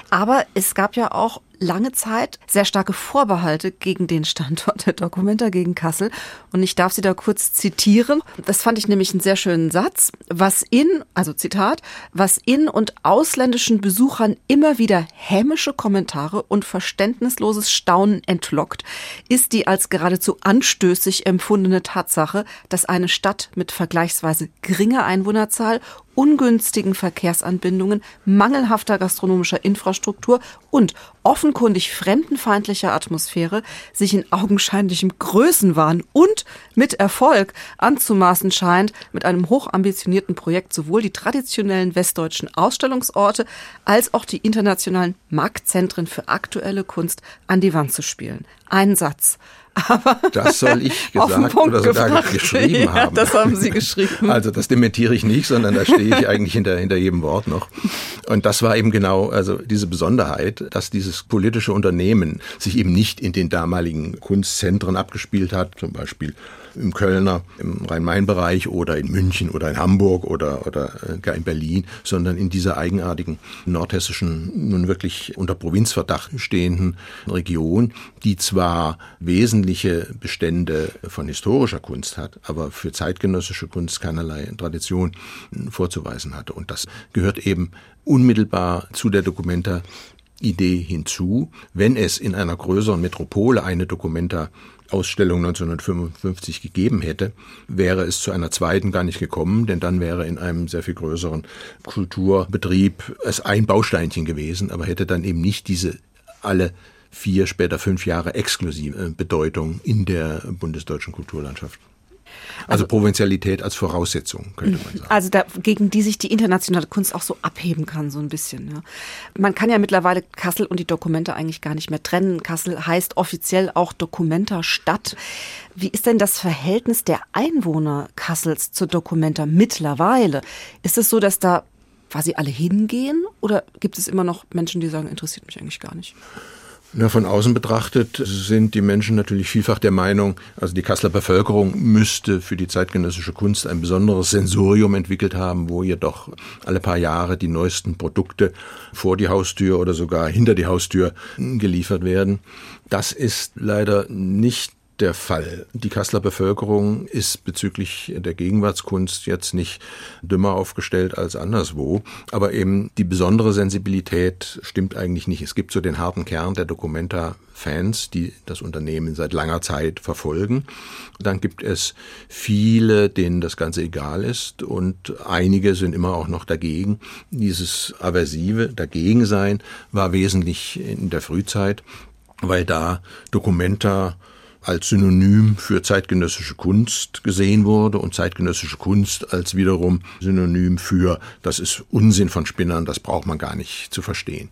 Aber 0.10 0.46
es 0.54 0.76
gab 0.76 0.96
ja 0.96 1.12
auch 1.12 1.42
lange 1.60 1.92
Zeit 1.92 2.40
sehr 2.48 2.66
starke 2.66 2.94
Vorbehalte 2.94 3.72
gegen 3.72 4.08
den 4.08 4.26
Standort 4.26 4.86
der 4.86 4.94
Documenta 4.94 5.50
gegen 5.50 5.76
Kassel. 5.76 6.12
Und 6.52 6.64
ich 6.64 6.76
darf 6.76 6.94
Sie 6.94 7.02
da 7.02 7.14
kurz 7.14 7.54
zitieren. 7.54 8.22
Das 8.46 8.62
fand 8.62 8.78
ich 8.78 8.88
nämlich 8.88 9.12
einen 9.12 9.20
sehr 9.20 9.36
schönen 9.36 9.72
Satz. 9.72 10.12
Was 10.30 10.64
in, 10.70 11.04
also 11.14 11.34
Zitat, 11.34 11.82
was 12.14 12.40
in 12.44 12.68
und 12.68 12.94
ausländischen 13.04 13.82
Besuchern 13.82 14.38
immer 14.48 14.78
wieder 14.78 15.06
hämische 15.14 15.74
Kommentare 15.74 16.44
und 16.44 16.66
verständnisloses 16.66 17.72
Staunen 17.72 18.22
entlockt, 18.26 18.84
ist 19.30 19.54
die 19.54 19.68
als 19.68 19.90
geradezu 19.90 20.38
anstößig 20.42 21.26
empfundene 21.26 21.84
Tatsache, 21.84 22.46
dass 22.70 22.86
eine 22.86 23.08
Stadt 23.08 23.50
mit 23.56 23.72
vergleichsweise 23.72 24.50
geringer 24.62 25.06
Einwohnerzahl 25.06 25.82
ungünstigen 26.16 26.96
Verkehrsanbindungen, 26.96 28.02
mangelhafter 28.26 28.98
gastronomischer 28.98 29.64
Infrastruktur 29.64 30.40
und 30.72 30.94
offenkundig 31.24 31.94
fremdenfeindlicher 31.94 32.94
Atmosphäre 32.94 33.62
sich 33.94 34.14
in 34.14 34.32
augenscheinlichem 34.32 35.12
Größenwahn 35.20 36.04
und 36.14 36.46
mit 36.76 36.96
Erfolg 36.96 37.54
anzumaßen 37.78 38.52
scheint, 38.52 38.94
mit 39.12 39.26
einem 39.26 39.50
hochambitionierten 39.50 40.36
Projekt 40.36 40.74
sowohl 40.74 41.02
die 41.02 41.12
traditionellen 41.12 41.96
westdeutschen 41.96 42.54
Ausstellungsorte 42.56 43.46
als 43.86 44.14
auch 44.14 44.26
die 44.26 44.38
internationalen 44.38 45.16
Marktzentren 45.30 46.08
für 46.08 46.28
aktuelle 46.28 46.84
Kunst 46.84 47.22
an 47.48 47.62
die 47.62 47.74
Wand 47.74 47.94
zu 47.94 48.02
spielen. 48.02 48.46
Ein 48.70 48.96
Satz. 48.96 49.38
Aber 49.76 50.20
das 50.32 50.60
soll 50.60 50.82
ich 50.82 51.12
gesagt 51.14 51.56
oder 51.56 51.84
sogar 51.84 52.08
gebracht. 52.08 52.32
geschrieben 52.32 52.84
ja, 52.86 52.94
haben. 52.94 53.16
Das 53.16 53.34
haben 53.34 53.56
Sie 53.56 53.70
geschrieben. 53.70 54.30
Also 54.30 54.50
das 54.50 54.68
dementiere 54.68 55.14
ich 55.14 55.24
nicht, 55.24 55.48
sondern 55.48 55.76
da 55.76 55.84
stehe 55.84 56.18
ich 56.18 56.28
eigentlich 56.28 56.54
hinter, 56.54 56.78
hinter 56.78 56.96
jedem 56.96 57.22
Wort 57.22 57.48
noch. 57.48 57.68
Und 58.28 58.46
das 58.46 58.62
war 58.62 58.78
eben 58.78 58.92
genau 58.92 59.30
also 59.30 59.58
diese 59.58 59.88
Besonderheit, 59.88 60.64
dass 60.72 60.90
dieses 60.90 61.24
politische 61.24 61.74
Unternehmen 61.74 62.42
sich 62.58 62.78
eben 62.78 62.94
nicht 62.94 63.20
in 63.20 63.34
den 63.34 63.50
damaligen 63.50 64.20
Kunstzentren 64.20 64.96
abgespielt 64.96 65.54
hat, 65.54 65.74
zum 65.78 65.92
Beispiel 65.92 66.34
im 66.76 66.94
Kölner, 66.94 67.42
im 67.58 67.86
Rhein-Main-Bereich 67.86 68.68
oder 68.68 68.98
in 68.98 69.12
München 69.12 69.50
oder 69.50 69.70
in 69.70 69.78
Hamburg 69.78 70.26
oder, 70.26 70.68
oder 70.68 70.92
äh, 71.08 71.18
gar 71.20 71.36
in 71.36 71.44
Berlin, 71.44 71.86
sondern 72.04 72.38
in 72.38 72.50
dieser 72.50 72.78
eigenartigen 72.78 73.40
nordhessischen, 73.66 74.70
nun 74.70 74.88
wirklich 74.88 75.38
unter 75.38 75.56
Provinzverdacht 75.56 76.32
stehenden 76.40 76.98
Region, 77.28 77.94
die 78.24 78.36
zwar 78.36 78.98
wesentliche 79.66 80.08
Bestände 80.20 80.92
von 81.08 81.28
historischer 81.28 81.80
Kunst 81.80 82.18
hat, 82.18 82.40
aber 82.44 82.72
für 82.72 82.92
zeitgenössische 82.92 83.68
Kunst 83.68 84.00
keinerlei 84.00 84.44
Tradition 84.58 85.12
vorzuweisen 85.70 86.36
hatte. 86.36 86.54
Und 86.54 86.70
das 86.70 86.86
gehört 87.14 87.40
eben 87.40 87.72
unmittelbar 88.04 88.88
zu 88.94 89.10
der 89.10 89.24
Dokumenta 89.24 89.82
Idee 90.40 90.78
hinzu, 90.78 91.50
wenn 91.74 91.96
es 91.96 92.18
in 92.18 92.36
einer 92.36 92.56
größeren 92.56 93.00
Metropole 93.02 93.64
eine 93.64 93.88
Dokumenta 93.88 94.50
Ausstellung 94.92 95.40
1955 95.40 96.62
gegeben 96.62 97.02
hätte, 97.02 97.32
wäre 97.68 98.04
es 98.04 98.20
zu 98.20 98.32
einer 98.32 98.52
zweiten 98.52 98.92
gar 98.92 99.04
nicht 99.04 99.18
gekommen, 99.18 99.66
denn 99.66 99.80
dann 99.80 100.00
wäre 100.00 100.28
in 100.28 100.38
einem 100.38 100.68
sehr 100.68 100.84
viel 100.84 100.94
größeren 100.94 101.44
Kulturbetrieb 101.84 103.16
es 103.26 103.42
ein 103.42 103.66
Bausteinchen 103.66 104.26
gewesen, 104.26 104.70
aber 104.70 104.86
hätte 104.86 105.08
dann 105.08 105.24
eben 105.24 105.42
nicht 105.42 105.68
diese 105.70 105.98
alle 106.44 106.72
vier, 107.16 107.48
später 107.48 107.80
fünf 107.80 108.06
Jahre 108.06 108.36
exklusive 108.36 109.12
Bedeutung 109.12 109.80
in 109.84 110.04
der 110.06 110.42
bundesdeutschen 110.60 111.14
Kulturlandschaft. 111.14 111.80
Also, 112.68 112.72
also 112.72 112.88
Provinzialität 112.88 113.64
als 113.64 113.76
Voraussetzung, 113.76 114.54
könnte 114.58 114.80
man 114.84 114.98
sagen. 114.98 115.10
Also 115.10 115.30
da, 115.30 115.46
gegen 115.64 115.90
die 115.90 116.02
sich 116.02 116.18
die 116.18 116.32
internationale 116.32 116.88
Kunst 116.88 117.16
auch 117.16 117.22
so 117.22 117.38
abheben 117.42 117.86
kann, 117.86 118.12
so 118.12 118.20
ein 118.20 118.28
bisschen. 118.28 118.70
Ja. 118.70 118.82
Man 119.38 119.56
kann 119.56 119.70
ja 119.70 119.78
mittlerweile 119.78 120.24
Kassel 120.24 120.66
und 120.66 120.80
die 120.80 120.86
Dokumente 120.86 121.36
eigentlich 121.36 121.62
gar 121.62 121.74
nicht 121.74 121.90
mehr 121.90 122.04
trennen. 122.04 122.44
Kassel 122.44 122.86
heißt 122.86 123.16
offiziell 123.16 123.72
auch 123.74 123.94
Dokumentarstadt. 123.94 125.16
Wie 125.74 125.88
ist 125.88 126.06
denn 126.06 126.18
das 126.18 126.38
Verhältnis 126.38 127.06
der 127.06 127.22
Einwohner 127.32 128.10
Kassels 128.18 128.72
zur 128.74 128.88
Dokumenta 128.88 129.46
mittlerweile? 129.46 130.42
Ist 130.84 130.98
es 130.98 131.10
so, 131.10 131.22
dass 131.22 131.40
da 131.40 131.64
quasi 132.10 132.34
alle 132.36 132.50
hingehen 132.50 133.26
oder 133.40 133.64
gibt 133.80 133.98
es 133.98 134.08
immer 134.10 134.26
noch 134.26 134.46
Menschen, 134.54 134.82
die 134.82 134.90
sagen, 134.90 135.08
interessiert 135.08 135.46
mich 135.46 135.60
eigentlich 135.60 135.80
gar 135.80 135.96
nicht? 135.96 136.16
Na, 136.98 137.10
von 137.10 137.26
außen 137.26 137.54
betrachtet 137.54 138.22
sind 138.24 138.74
die 138.74 138.82
Menschen 138.82 139.18
natürlich 139.18 139.50
vielfach 139.50 139.80
der 139.80 139.92
Meinung, 139.92 140.40
also 140.56 140.74
die 140.74 140.82
Kasseler 140.82 141.10
Bevölkerung 141.10 141.74
müsste 141.78 142.40
für 142.40 142.56
die 142.56 142.68
zeitgenössische 142.68 143.34
Kunst 143.34 143.68
ein 143.68 143.82
besonderes 143.82 144.30
Sensorium 144.30 144.96
entwickelt 144.96 145.36
haben, 145.36 145.68
wo 145.68 145.84
ihr 145.84 145.98
doch 145.98 146.30
alle 146.64 146.80
paar 146.80 146.96
Jahre 146.96 147.36
die 147.36 147.50
neuesten 147.50 147.98
Produkte 147.98 148.54
vor 148.94 149.18
die 149.18 149.28
Haustür 149.28 149.78
oder 149.78 149.94
sogar 149.94 150.30
hinter 150.30 150.56
die 150.56 150.68
Haustür 150.68 151.14
geliefert 151.38 152.06
werden. 152.06 152.40
Das 152.90 153.12
ist 153.12 153.52
leider 153.56 154.06
nicht 154.08 154.72
der 155.00 155.14
Fall. 155.14 155.66
Die 155.74 155.90
Kasseler 155.90 156.22
Bevölkerung 156.22 157.06
ist 157.08 157.44
bezüglich 157.44 158.14
der 158.16 158.34
Gegenwartskunst 158.34 159.26
jetzt 159.26 159.54
nicht 159.54 159.82
dümmer 160.22 160.54
aufgestellt 160.54 161.18
als 161.18 161.36
anderswo, 161.36 162.02
aber 162.32 162.54
eben 162.54 162.92
die 162.98 163.04
besondere 163.04 163.52
Sensibilität 163.52 164.60
stimmt 164.64 164.96
eigentlich 164.96 165.28
nicht. 165.28 165.42
Es 165.42 165.56
gibt 165.56 165.72
so 165.72 165.82
den 165.82 165.98
harten 165.98 166.24
Kern 166.24 166.54
der 166.54 166.66
Documenta-Fans, 166.66 168.10
die 168.10 168.34
das 168.46 168.62
Unternehmen 168.62 169.16
seit 169.16 169.34
langer 169.34 169.62
Zeit 169.62 170.00
verfolgen. 170.00 170.66
Dann 171.20 171.42
gibt 171.42 171.62
es 171.62 171.94
viele, 172.30 173.10
denen 173.10 173.42
das 173.42 173.58
Ganze 173.58 173.82
egal 173.82 174.24
ist 174.24 174.64
und 174.64 175.14
einige 175.26 175.76
sind 175.76 175.94
immer 175.94 176.16
auch 176.16 176.30
noch 176.30 176.46
dagegen. 176.46 177.00
Dieses 177.32 177.94
aversive 178.00 178.70
Dagegensein 178.70 179.62
war 179.92 180.14
wesentlich 180.14 180.80
in 180.80 181.10
der 181.10 181.22
Frühzeit, 181.22 181.84
weil 182.42 182.64
da 182.64 183.02
Documenta 183.32 184.16
als 184.68 184.90
Synonym 184.90 185.58
für 185.58 185.82
zeitgenössische 185.82 186.56
Kunst 186.56 187.24
gesehen 187.24 187.66
wurde 187.66 188.00
und 188.00 188.16
zeitgenössische 188.16 188.78
Kunst 188.78 189.34
als 189.34 189.56
wiederum 189.56 190.02
Synonym 190.20 190.78
für 190.78 191.20
das 191.42 191.60
ist 191.60 191.84
Unsinn 191.92 192.30
von 192.30 192.46
Spinnern, 192.46 192.86
das 192.86 193.00
braucht 193.00 193.28
man 193.28 193.38
gar 193.38 193.56
nicht 193.56 193.94
zu 193.94 194.02
verstehen. 194.02 194.50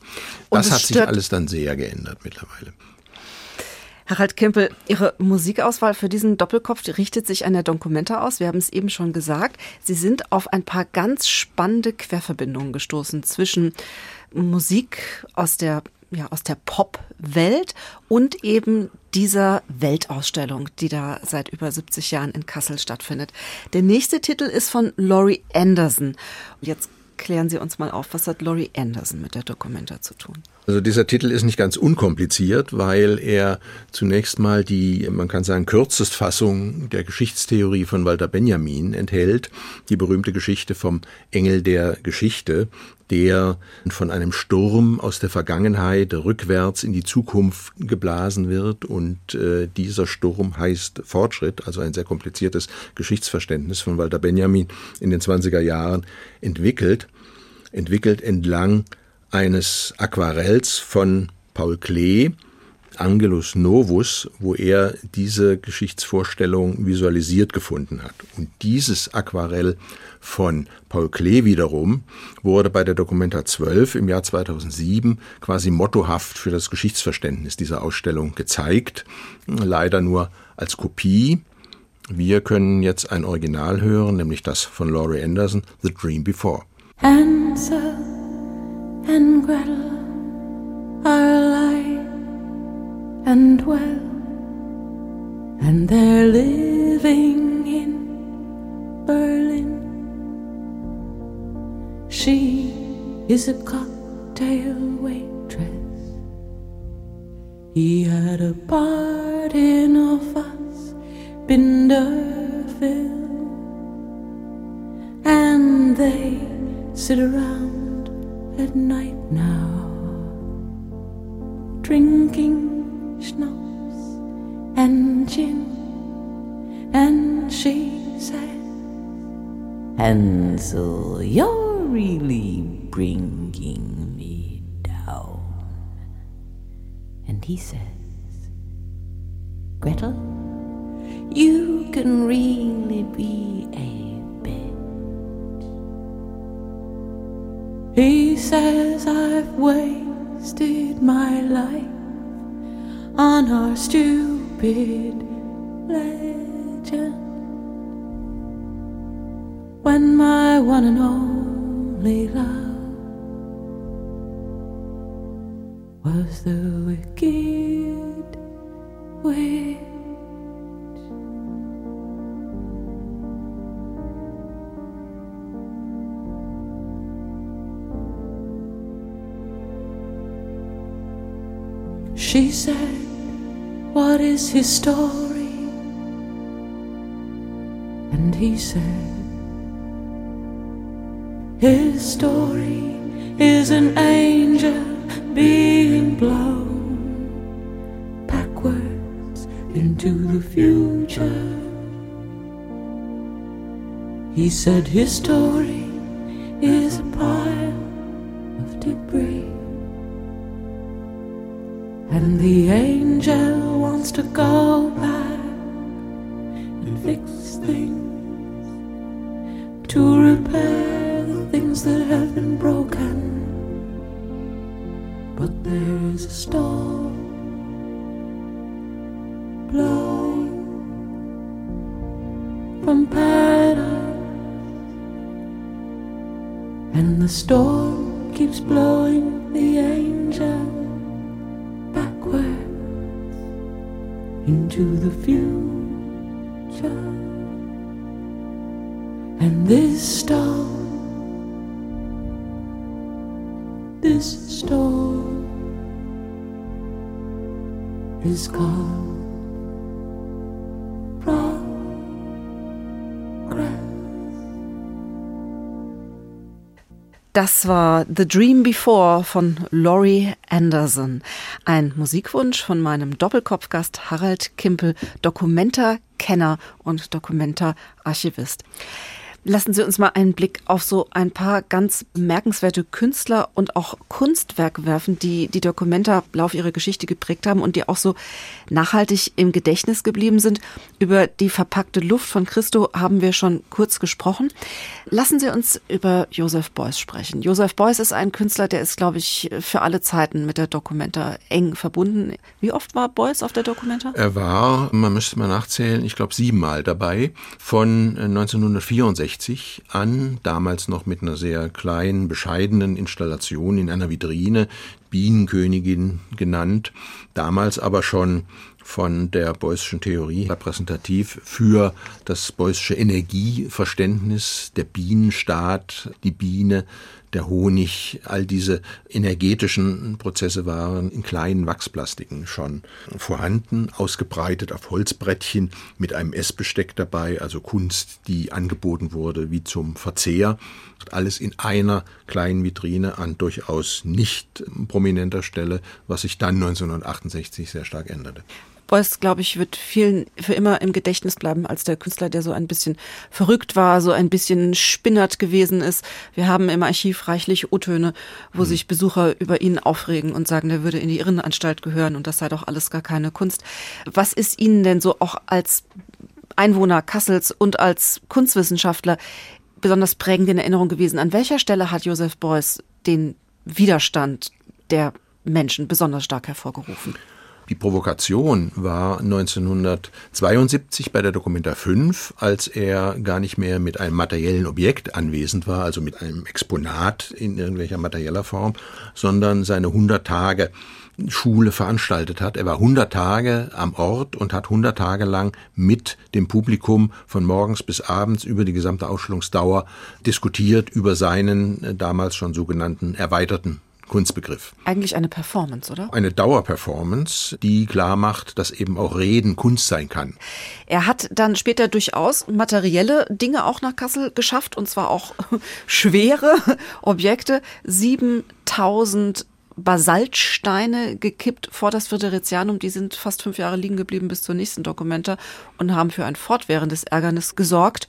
Das 0.51 0.71
hat 0.71 0.81
sich 0.81 1.01
alles 1.01 1.29
dann 1.29 1.47
sehr 1.47 1.75
geändert 1.75 2.19
mittlerweile. 2.23 2.73
Harald 4.05 4.35
Kempel, 4.35 4.69
Ihre 4.87 5.13
Musikauswahl 5.17 5.93
für 5.93 6.09
diesen 6.09 6.37
Doppelkopf 6.37 6.81
richtet 6.97 7.25
sich 7.25 7.45
an 7.45 7.53
der 7.53 7.63
Documenta 7.63 8.21
aus. 8.21 8.39
Wir 8.39 8.47
haben 8.47 8.57
es 8.57 8.69
eben 8.69 8.89
schon 8.89 9.13
gesagt. 9.13 9.57
Sie 9.81 9.93
sind 9.93 10.31
auf 10.31 10.51
ein 10.51 10.63
paar 10.63 10.85
ganz 10.85 11.27
spannende 11.27 11.93
Querverbindungen 11.93 12.73
gestoßen 12.73 13.23
zwischen 13.23 13.73
Musik 14.33 15.25
aus 15.33 15.57
der 15.57 15.83
ja, 16.15 16.27
aus 16.31 16.43
der 16.43 16.57
Pop-Welt 16.65 17.73
und 18.07 18.43
eben 18.43 18.89
dieser 19.13 19.63
Weltausstellung, 19.67 20.69
die 20.79 20.89
da 20.89 21.19
seit 21.23 21.49
über 21.49 21.71
70 21.71 22.11
Jahren 22.11 22.31
in 22.31 22.45
Kassel 22.45 22.79
stattfindet. 22.79 23.31
Der 23.73 23.81
nächste 23.81 24.21
Titel 24.21 24.45
ist 24.45 24.69
von 24.69 24.93
Laurie 24.95 25.43
Anderson. 25.53 26.15
Jetzt 26.61 26.89
klären 27.17 27.49
Sie 27.49 27.57
uns 27.57 27.79
mal 27.79 27.91
auf, 27.91 28.13
was 28.13 28.27
hat 28.27 28.41
Laurie 28.41 28.71
Anderson 28.75 29.21
mit 29.21 29.35
der 29.35 29.43
Dokumenta 29.43 30.01
zu 30.01 30.13
tun? 30.15 30.41
Also 30.65 30.79
dieser 30.79 31.07
Titel 31.07 31.29
ist 31.29 31.43
nicht 31.43 31.57
ganz 31.57 31.75
unkompliziert, 31.75 32.77
weil 32.77 33.19
er 33.19 33.59
zunächst 33.91 34.39
mal 34.39 34.63
die, 34.63 35.07
man 35.11 35.27
kann 35.27 35.43
sagen, 35.43 35.65
Kürzestfassung 35.65 36.89
der 36.89 37.03
Geschichtstheorie 37.03 37.83
von 37.83 38.05
Walter 38.05 38.29
Benjamin 38.29 38.93
enthält, 38.93 39.51
die 39.89 39.97
berühmte 39.97 40.31
Geschichte 40.31 40.73
vom 40.73 41.01
Engel 41.31 41.63
der 41.63 41.97
Geschichte, 42.01 42.69
der 43.09 43.57
von 43.89 44.09
einem 44.09 44.31
Sturm 44.31 45.01
aus 45.01 45.19
der 45.19 45.29
Vergangenheit 45.29 46.13
rückwärts 46.13 46.83
in 46.83 46.93
die 46.93 47.03
Zukunft 47.03 47.73
geblasen 47.77 48.49
wird. 48.49 48.85
Und 48.85 49.35
äh, 49.35 49.67
dieser 49.67 50.07
Sturm 50.07 50.57
heißt 50.57 51.01
Fortschritt, 51.03 51.67
also 51.67 51.81
ein 51.81 51.93
sehr 51.93 52.05
kompliziertes 52.05 52.67
Geschichtsverständnis 52.95 53.81
von 53.81 53.97
Walter 53.97 54.19
Benjamin 54.19 54.69
in 55.01 55.09
den 55.09 55.19
20er 55.19 55.59
Jahren 55.59 56.05
entwickelt, 56.39 57.09
entwickelt 57.73 58.21
entlang 58.21 58.85
eines 59.33 59.93
Aquarells 59.97 60.77
von 60.77 61.29
Paul 61.53 61.77
Klee, 61.77 62.31
Angelus 62.97 63.55
Novus, 63.55 64.29
wo 64.39 64.53
er 64.53 64.93
diese 65.15 65.57
Geschichtsvorstellung 65.57 66.85
visualisiert 66.85 67.51
gefunden 67.51 68.03
hat. 68.03 68.13
Und 68.37 68.49
dieses 68.61 69.11
Aquarell 69.15 69.77
von 70.19 70.67
Paul 70.89 71.09
Klee 71.09 71.43
wiederum 71.43 72.03
wurde 72.43 72.69
bei 72.69 72.83
der 72.83 72.93
Dokumenta 72.93 73.43
12 73.43 73.95
im 73.95 74.07
Jahr 74.07 74.21
2007 74.21 75.17
quasi 75.41 75.71
mottohaft 75.71 76.37
für 76.37 76.51
das 76.51 76.69
Geschichtsverständnis 76.69 77.57
dieser 77.57 77.81
Ausstellung 77.81 78.35
gezeigt, 78.35 79.05
leider 79.47 80.01
nur 80.01 80.29
als 80.55 80.77
Kopie. 80.77 81.41
Wir 82.09 82.41
können 82.41 82.83
jetzt 82.83 83.11
ein 83.11 83.25
Original 83.25 83.81
hören, 83.81 84.17
nämlich 84.17 84.43
das 84.43 84.61
von 84.61 84.89
Laurie 84.89 85.23
Anderson, 85.23 85.63
The 85.81 85.91
Dream 85.91 86.23
Before. 86.23 86.63
Answer 87.01 88.22
and 89.07 89.43
Gretel 89.45 89.91
are 91.05 91.29
alive 91.41 92.07
and 93.25 93.65
well, 93.65 93.99
and 95.61 95.87
they're 95.89 96.27
living 96.27 97.67
in 97.67 99.05
Berlin. 99.05 99.71
She 102.09 102.73
is 103.27 103.47
a 103.47 103.53
cocktail 103.63 104.77
waitress. 104.99 105.99
He 107.73 108.03
had 108.03 108.41
a 108.41 108.53
part 108.53 109.53
in 109.53 109.95
a 109.95 110.19
fuss, 110.33 110.93
Binderville, 111.47 113.21
and 115.25 115.97
they 115.97 116.39
sit 116.93 117.19
around 117.19 117.82
at 118.59 118.75
night 118.75 119.17
now, 119.31 119.89
drinking 121.81 123.19
schnapps 123.21 123.97
and 124.77 125.27
gin, 125.29 125.65
and 126.93 127.51
she 127.51 127.91
says, 128.19 128.41
Hansel, 129.97 131.21
you're 131.23 131.77
really 131.79 132.61
bringing 132.89 134.15
me 134.15 134.63
down. 134.81 135.41
And 137.27 137.43
he 137.43 137.57
says, 137.57 137.79
Gretel, 139.79 140.13
you 141.31 141.89
can 141.91 142.27
really 142.27 143.03
be 143.03 143.67
a 143.73 144.02
He 147.95 148.35
says 148.37 149.05
I've 149.05 149.53
wasted 149.53 150.99
my 150.99 151.41
life 151.41 151.85
on 153.15 153.51
our 153.51 153.75
stupid 153.75 155.13
legend. 155.87 157.13
When 159.83 160.15
my 160.15 160.59
one 160.59 160.85
and 160.85 160.97
only 160.97 162.29
love 162.29 162.73
was 166.03 166.41
the 166.41 166.57
wicked 166.87 168.37
witch. 169.21 169.92
She 182.33 182.49
said, 182.49 182.97
What 183.93 184.19
is 184.19 184.49
his 184.49 184.67
story? 184.67 185.53
And 188.11 188.33
he 188.33 188.57
said, 188.57 188.81
His 191.59 192.03
story 192.03 192.97
is 193.37 193.69
an 193.69 193.95
angel 193.99 194.83
being 195.35 196.15
blown 196.15 198.25
backwards 198.25 199.45
into 199.75 200.09
the 200.33 200.41
future. 200.41 201.59
He 204.33 204.49
said, 204.49 204.87
His 204.87 205.15
story 205.15 205.72
Das 267.33 267.67
war 267.67 268.05
The 268.15 268.27
Dream 268.27 268.61
Before 268.61 269.23
von 269.23 269.57
Laurie 269.71 270.33
Anderson. 270.49 271.23
Ein 271.65 271.91
Musikwunsch 271.95 272.63
von 272.63 272.79
meinem 272.79 273.17
Doppelkopfgast 273.17 274.11
Harald 274.11 274.55
Kimpel, 274.55 274.93
Dokumenta-Kenner 275.23 276.59
und 276.83 277.11
Dokumenta-Archivist. 277.11 278.63
Lassen 279.45 279.73
Sie 279.73 279.83
uns 279.83 279.99
mal 279.99 280.11
einen 280.13 280.33
Blick 280.33 280.61
auf 280.65 280.83
so 280.83 281.07
ein 281.11 281.29
paar 281.29 281.61
ganz 281.61 282.05
bemerkenswerte 282.13 282.85
Künstler 282.85 283.49
und 283.55 283.75
auch 283.75 283.97
Kunstwerke 284.07 284.85
werfen, 284.85 285.19
die 285.19 285.49
die 285.49 285.59
Dokumenta 285.59 286.23
Lauf 286.31 286.53
ihrer 286.53 286.71
Geschichte 286.71 287.07
geprägt 287.07 287.45
haben 287.45 287.61
und 287.61 287.75
die 287.75 287.87
auch 287.89 287.97
so 287.97 288.15
nachhaltig 288.69 289.33
im 289.35 289.51
Gedächtnis 289.51 290.03
geblieben 290.03 290.39
sind. 290.39 290.61
Über 290.97 291.27
die 291.27 291.49
verpackte 291.49 291.99
Luft 291.99 292.25
von 292.25 292.45
Christo 292.45 292.89
haben 292.93 293.21
wir 293.21 293.33
schon 293.33 293.63
kurz 293.69 293.99
gesprochen. 293.99 294.49
Lassen 295.09 295.41
Sie 295.41 295.49
uns 295.49 295.81
über 295.89 296.27
Joseph 296.31 296.71
Beuys 296.71 296.97
sprechen. 296.97 297.41
Joseph 297.41 297.75
Beuys 297.75 297.99
ist 297.99 298.13
ein 298.13 298.31
Künstler, 298.31 298.69
der 298.69 298.79
ist, 298.79 298.95
glaube 298.95 299.17
ich, 299.17 299.49
für 299.59 299.81
alle 299.81 299.99
Zeiten 299.99 300.45
mit 300.45 300.57
der 300.57 300.67
Dokumenta 300.67 301.35
eng 301.49 301.75
verbunden. 301.75 302.35
Wie 302.61 302.71
oft 302.71 302.95
war 302.95 303.09
Beuys 303.09 303.43
auf 303.43 303.51
der 303.51 303.63
Dokumenta? 303.63 304.13
Er 304.15 304.35
war, 304.35 304.89
man 304.93 305.11
müsste 305.11 305.37
mal 305.37 305.49
nachzählen, 305.49 306.05
ich 306.05 306.15
glaube 306.15 306.33
siebenmal 306.33 306.81
dabei, 306.81 307.33
von 307.59 308.17
1964 308.17 309.32
1960 309.33 309.83
an, 309.89 310.39
damals 310.43 310.87
noch 310.87 311.05
mit 311.05 311.21
einer 311.21 311.35
sehr 311.35 311.69
kleinen, 311.69 312.27
bescheidenen 312.27 312.95
Installation 312.97 313.77
in 313.77 313.89
einer 313.89 314.09
Vitrine, 314.09 314.67
Bienenkönigin 315.09 316.19
genannt, 316.35 316.93
damals 317.33 317.79
aber 317.79 318.03
schon 318.03 318.43
von 318.83 319.31
der 319.31 319.53
Beuysschen 319.53 320.01
Theorie 320.01 320.47
repräsentativ 320.47 321.39
für 321.43 321.93
das 322.25 322.51
Beuysche 322.51 322.95
Energieverständnis, 322.95 324.71
der 324.75 324.83
Bienenstaat, 324.83 326.11
die 326.23 326.31
Biene, 326.31 326.85
der 327.33 327.47
Honig, 327.47 328.21
all 328.25 328.45
diese 328.45 328.81
energetischen 329.09 330.17
Prozesse 330.17 330.65
waren 330.65 331.11
in 331.11 331.23
kleinen 331.23 331.65
Wachsplastiken 331.65 332.47
schon 332.47 332.83
vorhanden, 333.17 333.89
ausgebreitet 333.95 334.71
auf 334.71 334.91
Holzbrettchen 334.91 335.71
mit 335.97 336.13
einem 336.13 336.33
Essbesteck 336.33 336.95
dabei, 336.95 337.41
also 337.41 337.59
Kunst, 337.59 338.21
die 338.27 338.51
angeboten 338.51 339.13
wurde 339.13 339.51
wie 339.51 339.63
zum 339.63 339.95
Verzehr. 339.95 340.57
Alles 341.11 341.39
in 341.39 341.57
einer 341.57 342.05
kleinen 342.27 342.63
Vitrine 342.63 343.17
an 343.17 343.37
durchaus 343.37 344.05
nicht 344.05 344.63
prominenter 344.87 345.43
Stelle, 345.43 345.81
was 346.07 346.21
sich 346.21 346.37
dann 346.37 346.55
1968 346.55 347.69
sehr 347.69 347.85
stark 347.85 348.09
änderte. 348.09 348.43
Beuys, 348.93 349.19
glaube 349.19 349.41
ich, 349.41 349.57
wird 349.57 349.75
vielen 349.75 350.27
für 350.39 350.53
immer 350.53 350.81
im 350.81 350.93
Gedächtnis 350.93 351.33
bleiben 351.33 351.65
als 351.65 351.83
der 351.83 351.97
Künstler, 351.97 352.29
der 352.29 352.43
so 352.43 352.51
ein 352.51 352.67
bisschen 352.67 352.95
verrückt 353.31 353.75
war, 353.75 354.01
so 354.01 354.11
ein 354.11 354.29
bisschen 354.29 354.75
spinnert 354.75 355.39
gewesen 355.39 355.81
ist. 355.81 356.05
Wir 356.35 356.47
haben 356.47 356.69
im 356.69 356.83
Archiv 356.83 357.27
reichlich 357.27 357.73
O-Töne, 357.73 358.13
wo 358.53 358.61
mhm. 358.61 358.67
sich 358.67 358.85
Besucher 358.85 359.33
über 359.41 359.61
ihn 359.61 359.79
aufregen 359.79 360.31
und 360.31 360.47
sagen, 360.47 360.69
der 360.69 360.83
würde 360.83 360.99
in 360.99 361.07
die 361.07 361.17
Irrenanstalt 361.17 361.81
gehören 361.81 362.15
und 362.15 362.27
das 362.27 362.37
sei 362.37 362.49
doch 362.49 362.67
alles 362.67 362.91
gar 362.91 363.01
keine 363.01 363.31
Kunst. 363.31 363.63
Was 364.05 364.31
ist 364.31 364.61
Ihnen 364.61 364.83
denn 364.83 365.01
so 365.01 365.15
auch 365.17 365.37
als 365.47 365.85
Einwohner 366.55 367.01
Kassels 367.01 367.49
und 367.49 367.79
als 367.79 368.21
Kunstwissenschaftler 368.29 369.17
besonders 369.81 370.13
prägend 370.13 370.49
in 370.49 370.59
Erinnerung 370.59 370.87
gewesen? 370.87 371.17
An 371.17 371.33
welcher 371.33 371.57
Stelle 371.57 371.89
hat 371.89 372.05
Josef 372.05 372.37
Beuys 372.37 372.83
den 373.07 373.33
Widerstand 373.65 374.51
der 374.91 375.13
Menschen 375.45 375.87
besonders 375.87 376.23
stark 376.23 376.47
hervorgerufen? 376.47 377.15
Die 377.69 377.75
Provokation 377.75 378.71
war 378.75 379.19
1972 379.19 381.11
bei 381.11 381.21
der 381.21 381.31
Dokumenta 381.31 381.75
5, 381.75 382.33
als 382.37 382.67
er 382.67 383.17
gar 383.19 383.39
nicht 383.39 383.57
mehr 383.57 383.79
mit 383.79 383.99
einem 383.99 384.15
materiellen 384.15 384.67
Objekt 384.67 385.15
anwesend 385.15 385.67
war, 385.67 385.83
also 385.83 386.01
mit 386.01 386.21
einem 386.21 386.45
Exponat 386.45 387.31
in 387.31 387.57
irgendwelcher 387.57 387.97
materieller 387.97 388.43
Form, 388.43 388.73
sondern 389.15 389.63
seine 389.63 389.87
100 389.87 390.27
Tage 390.27 390.71
Schule 391.27 391.71
veranstaltet 391.71 392.41
hat. 392.41 392.57
Er 392.57 392.65
war 392.65 392.75
100 392.75 393.13
Tage 393.13 393.69
am 393.75 393.93
Ort 393.93 394.35
und 394.35 394.51
hat 394.51 394.65
100 394.65 394.97
Tage 394.97 395.25
lang 395.25 395.55
mit 395.75 396.17
dem 396.33 396.47
Publikum 396.47 397.11
von 397.27 397.45
morgens 397.45 397.83
bis 397.83 398.01
abends 398.01 398.43
über 398.43 398.65
die 398.65 398.73
gesamte 398.73 399.07
Ausstellungsdauer 399.07 399.85
diskutiert 400.25 400.89
über 400.89 401.15
seinen 401.15 401.83
äh, 401.83 401.95
damals 401.95 402.35
schon 402.35 402.53
sogenannten 402.53 403.13
erweiterten 403.15 403.79
Kunstbegriff. 404.13 404.73
Eigentlich 404.85 405.15
eine 405.15 405.27
Performance, 405.27 405.91
oder? 405.91 406.13
Eine 406.13 406.31
Dauerperformance, 406.31 407.57
die 407.57 407.87
klar 407.87 408.15
macht, 408.15 408.59
dass 408.59 408.69
eben 408.69 408.95
auch 408.95 409.17
Reden 409.17 409.55
Kunst 409.55 409.87
sein 409.87 410.07
kann. 410.07 410.37
Er 410.85 411.07
hat 411.07 411.29
dann 411.31 411.55
später 411.55 411.87
durchaus 411.87 412.45
materielle 412.47 413.25
Dinge 413.31 413.65
auch 413.65 413.81
nach 413.81 413.95
Kassel 413.95 414.29
geschafft, 414.29 414.77
und 414.77 414.87
zwar 414.87 415.09
auch 415.09 415.33
schwere 415.87 416.57
Objekte. 417.01 417.63
7000 417.85 419.47
Basaltsteine 419.75 421.15
gekippt 421.15 421.69
vor 421.71 421.89
das 421.89 422.07
Fridericianum. 422.07 422.77
Die 422.77 422.89
sind 422.89 423.15
fast 423.15 423.41
fünf 423.41 423.57
Jahre 423.57 423.77
liegen 423.77 423.97
geblieben 423.97 424.27
bis 424.27 424.43
zur 424.43 424.53
nächsten 424.53 424.83
Dokumenta 424.83 425.37
und 425.79 425.95
haben 425.95 426.11
für 426.11 426.25
ein 426.25 426.35
fortwährendes 426.35 427.03
Ärgernis 427.03 427.55
gesorgt. 427.55 428.07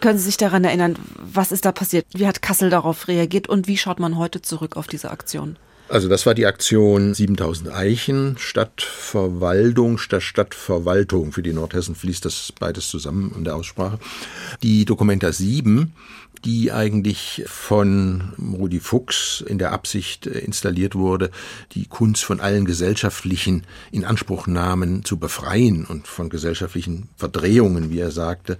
Können 0.00 0.18
Sie 0.18 0.24
sich 0.24 0.36
daran 0.36 0.64
erinnern, 0.64 0.96
was 1.16 1.52
ist 1.52 1.64
da 1.64 1.72
passiert? 1.72 2.06
Wie 2.12 2.26
hat 2.26 2.42
Kassel 2.42 2.70
darauf 2.70 3.08
reagiert 3.08 3.48
und 3.48 3.68
wie 3.68 3.76
schaut 3.76 4.00
man 4.00 4.18
heute 4.18 4.42
zurück 4.42 4.76
auf 4.76 4.86
diese 4.86 5.10
Aktion? 5.10 5.56
Also 5.88 6.08
das 6.08 6.24
war 6.24 6.34
die 6.34 6.46
Aktion 6.46 7.12
7000 7.14 7.70
Eichen, 7.70 8.36
Stadtverwaltung 8.38 9.98
statt 9.98 10.22
Stadtverwaltung. 10.22 11.32
Für 11.32 11.42
die 11.42 11.52
Nordhessen 11.52 11.94
fließt 11.94 12.24
das 12.24 12.52
beides 12.58 12.88
zusammen 12.88 13.32
in 13.36 13.44
der 13.44 13.54
Aussprache. 13.54 13.98
Die 14.62 14.86
Dokumenta 14.86 15.30
7 15.30 15.92
die 16.44 16.72
eigentlich 16.72 17.42
von 17.46 18.34
Rudi 18.38 18.80
Fuchs 18.80 19.42
in 19.46 19.58
der 19.58 19.72
Absicht 19.72 20.26
äh, 20.26 20.38
installiert 20.40 20.94
wurde, 20.94 21.30
die 21.72 21.86
Kunst 21.86 22.24
von 22.24 22.40
allen 22.40 22.66
gesellschaftlichen 22.66 23.64
Inanspruchnahmen 23.92 25.04
zu 25.04 25.16
befreien 25.16 25.86
und 25.86 26.06
von 26.06 26.28
gesellschaftlichen 26.28 27.08
Verdrehungen, 27.16 27.90
wie 27.90 27.98
er 27.98 28.10
sagte, 28.10 28.58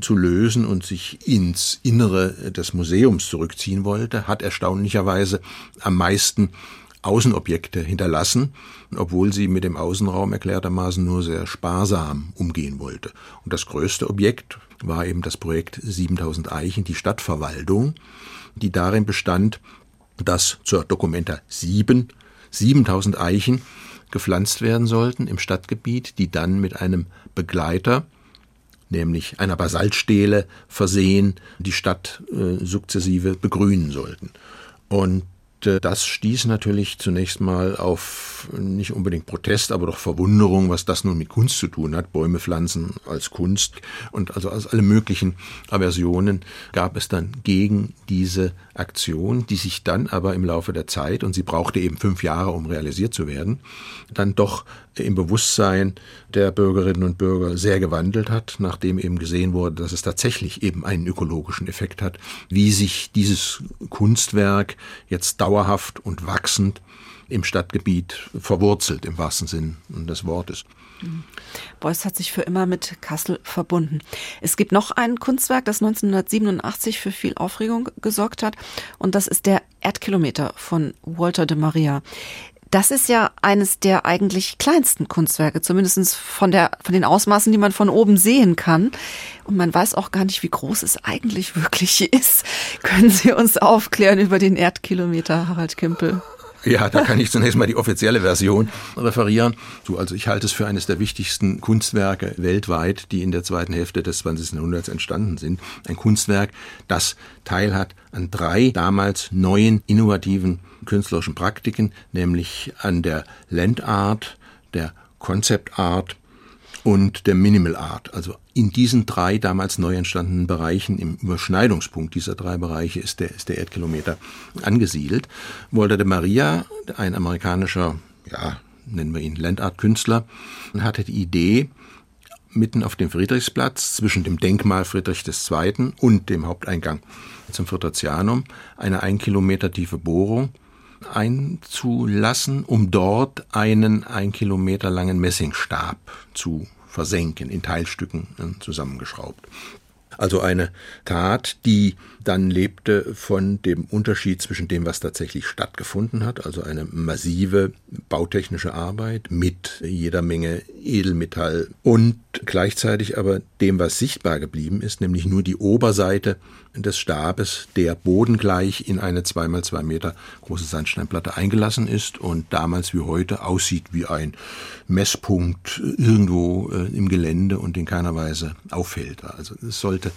zu 0.00 0.16
lösen 0.16 0.64
und 0.64 0.86
sich 0.86 1.26
ins 1.28 1.80
Innere 1.82 2.32
des 2.50 2.72
Museums 2.72 3.28
zurückziehen 3.28 3.84
wollte, 3.84 4.26
hat 4.26 4.42
erstaunlicherweise 4.42 5.40
am 5.80 5.96
meisten 5.96 6.50
Außenobjekte 7.06 7.80
hinterlassen, 7.80 8.52
obwohl 8.94 9.32
sie 9.32 9.48
mit 9.48 9.64
dem 9.64 9.76
Außenraum 9.76 10.32
erklärtermaßen 10.32 11.04
nur 11.04 11.22
sehr 11.22 11.46
sparsam 11.46 12.32
umgehen 12.34 12.78
wollte. 12.78 13.12
Und 13.44 13.52
das 13.52 13.66
größte 13.66 14.10
Objekt 14.10 14.58
war 14.82 15.06
eben 15.06 15.22
das 15.22 15.36
Projekt 15.36 15.80
7000 15.82 16.52
Eichen, 16.52 16.84
die 16.84 16.94
Stadtverwaltung, 16.94 17.94
die 18.54 18.70
darin 18.70 19.06
bestand, 19.06 19.60
dass 20.22 20.58
zur 20.64 20.84
Dokumenta 20.84 21.40
7 21.48 22.08
7000 22.50 23.18
Eichen 23.18 23.62
gepflanzt 24.10 24.62
werden 24.62 24.86
sollten 24.86 25.26
im 25.26 25.38
Stadtgebiet, 25.38 26.18
die 26.18 26.30
dann 26.30 26.60
mit 26.60 26.80
einem 26.80 27.06
Begleiter, 27.34 28.06
nämlich 28.88 29.40
einer 29.40 29.56
Basaltstele 29.56 30.46
versehen, 30.68 31.34
die 31.58 31.72
Stadt 31.72 32.22
äh, 32.32 32.64
sukzessive 32.64 33.34
begrünen 33.34 33.90
sollten. 33.90 34.30
Und 34.88 35.24
das 35.60 36.04
stieß 36.04 36.44
natürlich 36.46 36.98
zunächst 36.98 37.40
mal 37.40 37.76
auf 37.76 38.48
nicht 38.56 38.92
unbedingt 38.92 39.26
Protest, 39.26 39.72
aber 39.72 39.86
doch 39.86 39.96
Verwunderung, 39.96 40.68
was 40.68 40.84
das 40.84 41.04
nun 41.04 41.18
mit 41.18 41.28
Kunst 41.28 41.58
zu 41.58 41.68
tun 41.68 41.96
hat. 41.96 42.12
Bäume 42.12 42.38
pflanzen 42.38 42.94
als 43.06 43.30
Kunst 43.30 43.76
und 44.12 44.34
also 44.34 44.50
aus 44.50 44.66
alle 44.66 44.82
möglichen 44.82 45.36
Aversionen 45.70 46.44
gab 46.72 46.96
es 46.96 47.08
dann 47.08 47.32
gegen 47.42 47.94
diese 48.08 48.52
Aktion, 48.78 49.46
die 49.46 49.56
sich 49.56 49.84
dann 49.84 50.06
aber 50.06 50.34
im 50.34 50.44
Laufe 50.44 50.72
der 50.72 50.86
Zeit, 50.86 51.24
und 51.24 51.34
sie 51.34 51.42
brauchte 51.42 51.80
eben 51.80 51.96
fünf 51.96 52.22
Jahre, 52.22 52.50
um 52.50 52.66
realisiert 52.66 53.14
zu 53.14 53.26
werden, 53.26 53.60
dann 54.12 54.34
doch 54.34 54.64
im 54.96 55.14
Bewusstsein 55.14 55.94
der 56.32 56.50
Bürgerinnen 56.50 57.02
und 57.02 57.18
Bürger 57.18 57.56
sehr 57.56 57.80
gewandelt 57.80 58.30
hat, 58.30 58.56
nachdem 58.58 58.98
eben 58.98 59.18
gesehen 59.18 59.52
wurde, 59.52 59.82
dass 59.82 59.92
es 59.92 60.02
tatsächlich 60.02 60.62
eben 60.62 60.84
einen 60.84 61.06
ökologischen 61.06 61.68
Effekt 61.68 62.02
hat, 62.02 62.18
wie 62.48 62.70
sich 62.72 63.10
dieses 63.12 63.62
Kunstwerk 63.90 64.76
jetzt 65.08 65.40
dauerhaft 65.40 66.00
und 66.00 66.26
wachsend 66.26 66.80
im 67.28 67.44
Stadtgebiet 67.44 68.30
verwurzelt, 68.38 69.04
im 69.04 69.18
wahrsten 69.18 69.48
Sinn 69.48 69.76
des 69.88 70.24
Wortes. 70.24 70.64
Beuys 71.80 72.04
hat 72.04 72.16
sich 72.16 72.32
für 72.32 72.42
immer 72.42 72.66
mit 72.66 73.00
Kassel 73.00 73.40
verbunden. 73.42 74.00
Es 74.40 74.56
gibt 74.56 74.72
noch 74.72 74.90
ein 74.90 75.18
Kunstwerk, 75.18 75.64
das 75.64 75.82
1987 75.82 76.98
für 77.00 77.12
viel 77.12 77.34
Aufregung 77.36 77.90
gesorgt 78.00 78.42
hat, 78.42 78.56
und 78.98 79.14
das 79.14 79.26
ist 79.26 79.46
der 79.46 79.62
Erdkilometer 79.80 80.52
von 80.56 80.94
Walter 81.02 81.46
de 81.46 81.56
Maria. 81.56 82.02
Das 82.70 82.90
ist 82.90 83.08
ja 83.08 83.30
eines 83.42 83.78
der 83.78 84.06
eigentlich 84.06 84.58
kleinsten 84.58 85.06
Kunstwerke, 85.06 85.60
zumindest 85.60 86.16
von, 86.16 86.50
der, 86.50 86.72
von 86.82 86.92
den 86.92 87.04
Ausmaßen, 87.04 87.52
die 87.52 87.58
man 87.58 87.70
von 87.70 87.88
oben 87.88 88.16
sehen 88.16 88.56
kann. 88.56 88.90
Und 89.44 89.56
man 89.56 89.72
weiß 89.72 89.94
auch 89.94 90.10
gar 90.10 90.24
nicht, 90.24 90.42
wie 90.42 90.48
groß 90.48 90.82
es 90.82 91.02
eigentlich 91.04 91.54
wirklich 91.54 92.12
ist. 92.12 92.44
Können 92.82 93.10
Sie 93.10 93.32
uns 93.32 93.56
aufklären 93.56 94.18
über 94.18 94.40
den 94.40 94.56
Erdkilometer, 94.56 95.48
Harald 95.48 95.76
Kimpel? 95.76 96.20
Ja, 96.66 96.88
da 96.88 97.04
kann 97.04 97.20
ich 97.20 97.30
zunächst 97.30 97.56
mal 97.56 97.66
die 97.66 97.76
offizielle 97.76 98.20
Version 98.20 98.68
referieren. 98.96 99.54
So, 99.84 99.98
also 99.98 100.16
ich 100.16 100.26
halte 100.26 100.46
es 100.46 100.52
für 100.52 100.66
eines 100.66 100.86
der 100.86 100.98
wichtigsten 100.98 101.60
Kunstwerke 101.60 102.34
weltweit, 102.38 103.12
die 103.12 103.22
in 103.22 103.30
der 103.30 103.44
zweiten 103.44 103.72
Hälfte 103.72 104.02
des 104.02 104.18
20. 104.18 104.54
Jahrhunderts 104.54 104.88
entstanden 104.88 105.38
sind. 105.38 105.60
Ein 105.86 105.94
Kunstwerk, 105.94 106.50
das 106.88 107.14
teilhat 107.44 107.94
an 108.10 108.32
drei 108.32 108.70
damals 108.70 109.28
neuen, 109.30 109.82
innovativen 109.86 110.58
künstlerischen 110.86 111.36
Praktiken, 111.36 111.92
nämlich 112.10 112.72
an 112.78 113.02
der 113.02 113.24
Landart, 113.48 114.36
der 114.74 114.92
Concept 115.20 115.78
Art 115.78 116.16
und 116.84 117.26
der 117.26 117.34
Minimal 117.34 117.76
Art. 117.76 118.14
Also 118.14 118.36
in 118.54 118.70
diesen 118.70 119.06
drei 119.06 119.38
damals 119.38 119.78
neu 119.78 119.94
entstandenen 119.96 120.46
Bereichen, 120.46 120.98
im 120.98 121.16
Überschneidungspunkt 121.16 122.14
dieser 122.14 122.34
drei 122.34 122.56
Bereiche 122.56 123.00
ist 123.00 123.20
der, 123.20 123.30
ist 123.30 123.48
der 123.48 123.58
Erdkilometer 123.58 124.18
angesiedelt. 124.62 125.28
Walter 125.70 125.96
de 125.96 126.06
Maria, 126.06 126.64
ein 126.96 127.14
amerikanischer, 127.14 127.96
ja, 128.30 128.60
nennen 128.86 129.14
wir 129.14 129.20
ihn 129.20 129.36
Landart-Künstler, 129.36 130.26
hatte 130.78 131.04
die 131.04 131.20
Idee, 131.20 131.68
mitten 132.50 132.82
auf 132.82 132.96
dem 132.96 133.10
Friedrichsplatz 133.10 133.96
zwischen 133.96 134.24
dem 134.24 134.38
Denkmal 134.38 134.84
Friedrich 134.84 135.24
II. 135.26 135.92
und 135.98 136.30
dem 136.30 136.46
Haupteingang 136.46 137.00
zum 137.52 137.66
Friderzianum 137.66 138.44
eine 138.76 139.02
ein 139.02 139.18
Kilometer 139.18 139.70
tiefe 139.70 139.98
Bohrung 139.98 140.50
einzulassen, 141.12 142.64
um 142.64 142.90
dort 142.90 143.46
einen 143.54 144.04
ein 144.04 144.32
Kilometer 144.32 144.90
langen 144.90 145.18
Messingstab 145.18 145.98
zu 146.34 146.66
versenken, 146.86 147.50
in 147.50 147.62
Teilstücken 147.62 148.28
äh, 148.38 148.60
zusammengeschraubt. 148.60 149.46
Also 150.18 150.40
eine 150.40 150.72
Tat, 151.04 151.58
die 151.66 151.96
dann 152.26 152.50
lebte 152.50 153.14
von 153.14 153.62
dem 153.62 153.84
Unterschied 153.84 154.42
zwischen 154.42 154.66
dem, 154.66 154.84
was 154.84 154.98
tatsächlich 154.98 155.46
stattgefunden 155.46 156.24
hat, 156.24 156.44
also 156.44 156.62
eine 156.62 156.84
massive 156.84 157.72
bautechnische 158.08 158.74
Arbeit 158.74 159.28
mit 159.30 159.80
jeder 159.84 160.22
Menge 160.22 160.62
Edelmetall 160.82 161.68
und 161.84 162.16
gleichzeitig 162.44 163.16
aber 163.16 163.42
dem, 163.60 163.78
was 163.78 164.00
sichtbar 164.00 164.40
geblieben 164.40 164.82
ist, 164.82 165.00
nämlich 165.00 165.24
nur 165.26 165.44
die 165.44 165.56
Oberseite 165.56 166.36
des 166.74 166.98
Stabes, 166.98 167.68
der 167.76 167.94
bodengleich 167.94 168.88
in 168.88 168.98
eine 168.98 169.22
zweimal 169.22 169.62
zwei 169.62 169.84
Meter 169.84 170.14
große 170.42 170.64
Sandsteinplatte 170.64 171.36
eingelassen 171.36 171.86
ist 171.86 172.18
und 172.18 172.52
damals 172.52 172.92
wie 172.92 173.00
heute 173.00 173.44
aussieht 173.44 173.84
wie 173.92 174.06
ein 174.06 174.34
Messpunkt 174.88 175.80
irgendwo 175.96 176.70
äh, 176.70 176.86
im 176.86 177.08
Gelände 177.08 177.60
und 177.60 177.76
in 177.76 177.84
keiner 177.84 178.14
Weise 178.16 178.56
auffällt. 178.70 179.24
Also 179.24 179.54
es 179.66 179.80
sollte 179.80 180.10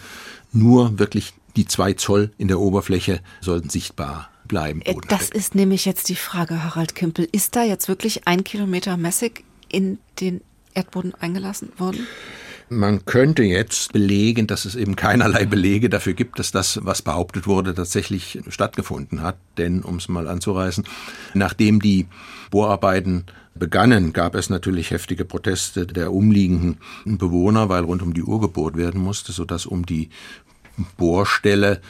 nur 0.51 0.97
wirklich 0.97 1.33
die 1.59 1.65
zwei 1.65 1.91
Zoll 1.91 2.31
in 2.37 2.47
der 2.47 2.57
Oberfläche 2.57 3.19
sollten 3.41 3.69
sichtbar 3.69 4.29
bleiben. 4.47 4.81
Äh, 4.83 4.95
das 5.09 5.29
ist 5.29 5.55
nämlich 5.55 5.83
jetzt 5.83 6.07
die 6.07 6.15
Frage, 6.15 6.63
Harald 6.63 6.95
Kimpel. 6.95 7.27
Ist 7.33 7.57
da 7.57 7.63
jetzt 7.63 7.89
wirklich 7.89 8.25
ein 8.27 8.45
Kilometer 8.45 8.95
Messing 8.95 9.33
in 9.67 9.99
den 10.21 10.39
Erdboden 10.73 11.13
eingelassen 11.15 11.73
worden? 11.77 12.07
Man 12.69 13.03
könnte 13.03 13.43
jetzt 13.43 13.91
belegen, 13.91 14.47
dass 14.47 14.63
es 14.63 14.75
eben 14.75 14.95
keinerlei 14.95 15.45
Belege 15.45 15.89
dafür 15.89 16.13
gibt, 16.13 16.39
dass 16.39 16.51
das, 16.51 16.79
was 16.83 17.01
behauptet 17.01 17.45
wurde, 17.45 17.73
tatsächlich 17.73 18.39
stattgefunden 18.47 19.21
hat. 19.21 19.35
Denn, 19.57 19.81
um 19.81 19.97
es 19.97 20.07
mal 20.07 20.29
anzureißen, 20.29 20.85
nachdem 21.33 21.81
die 21.81 22.05
Bohrarbeiten 22.51 23.25
begannen, 23.55 24.13
gab 24.13 24.35
es 24.35 24.49
natürlich 24.49 24.91
heftige 24.91 25.25
Proteste 25.25 25.87
der 25.87 26.13
umliegenden 26.13 26.77
Bewohner, 27.17 27.67
weil 27.67 27.83
rund 27.83 28.01
um 28.01 28.13
die 28.13 28.23
Uhr 28.23 28.39
gebohrt 28.39 28.77
werden 28.77 29.01
musste, 29.01 29.33
sodass 29.33 29.65
um 29.65 29.85
die 29.85 30.09
Bohrstelle 30.97 31.81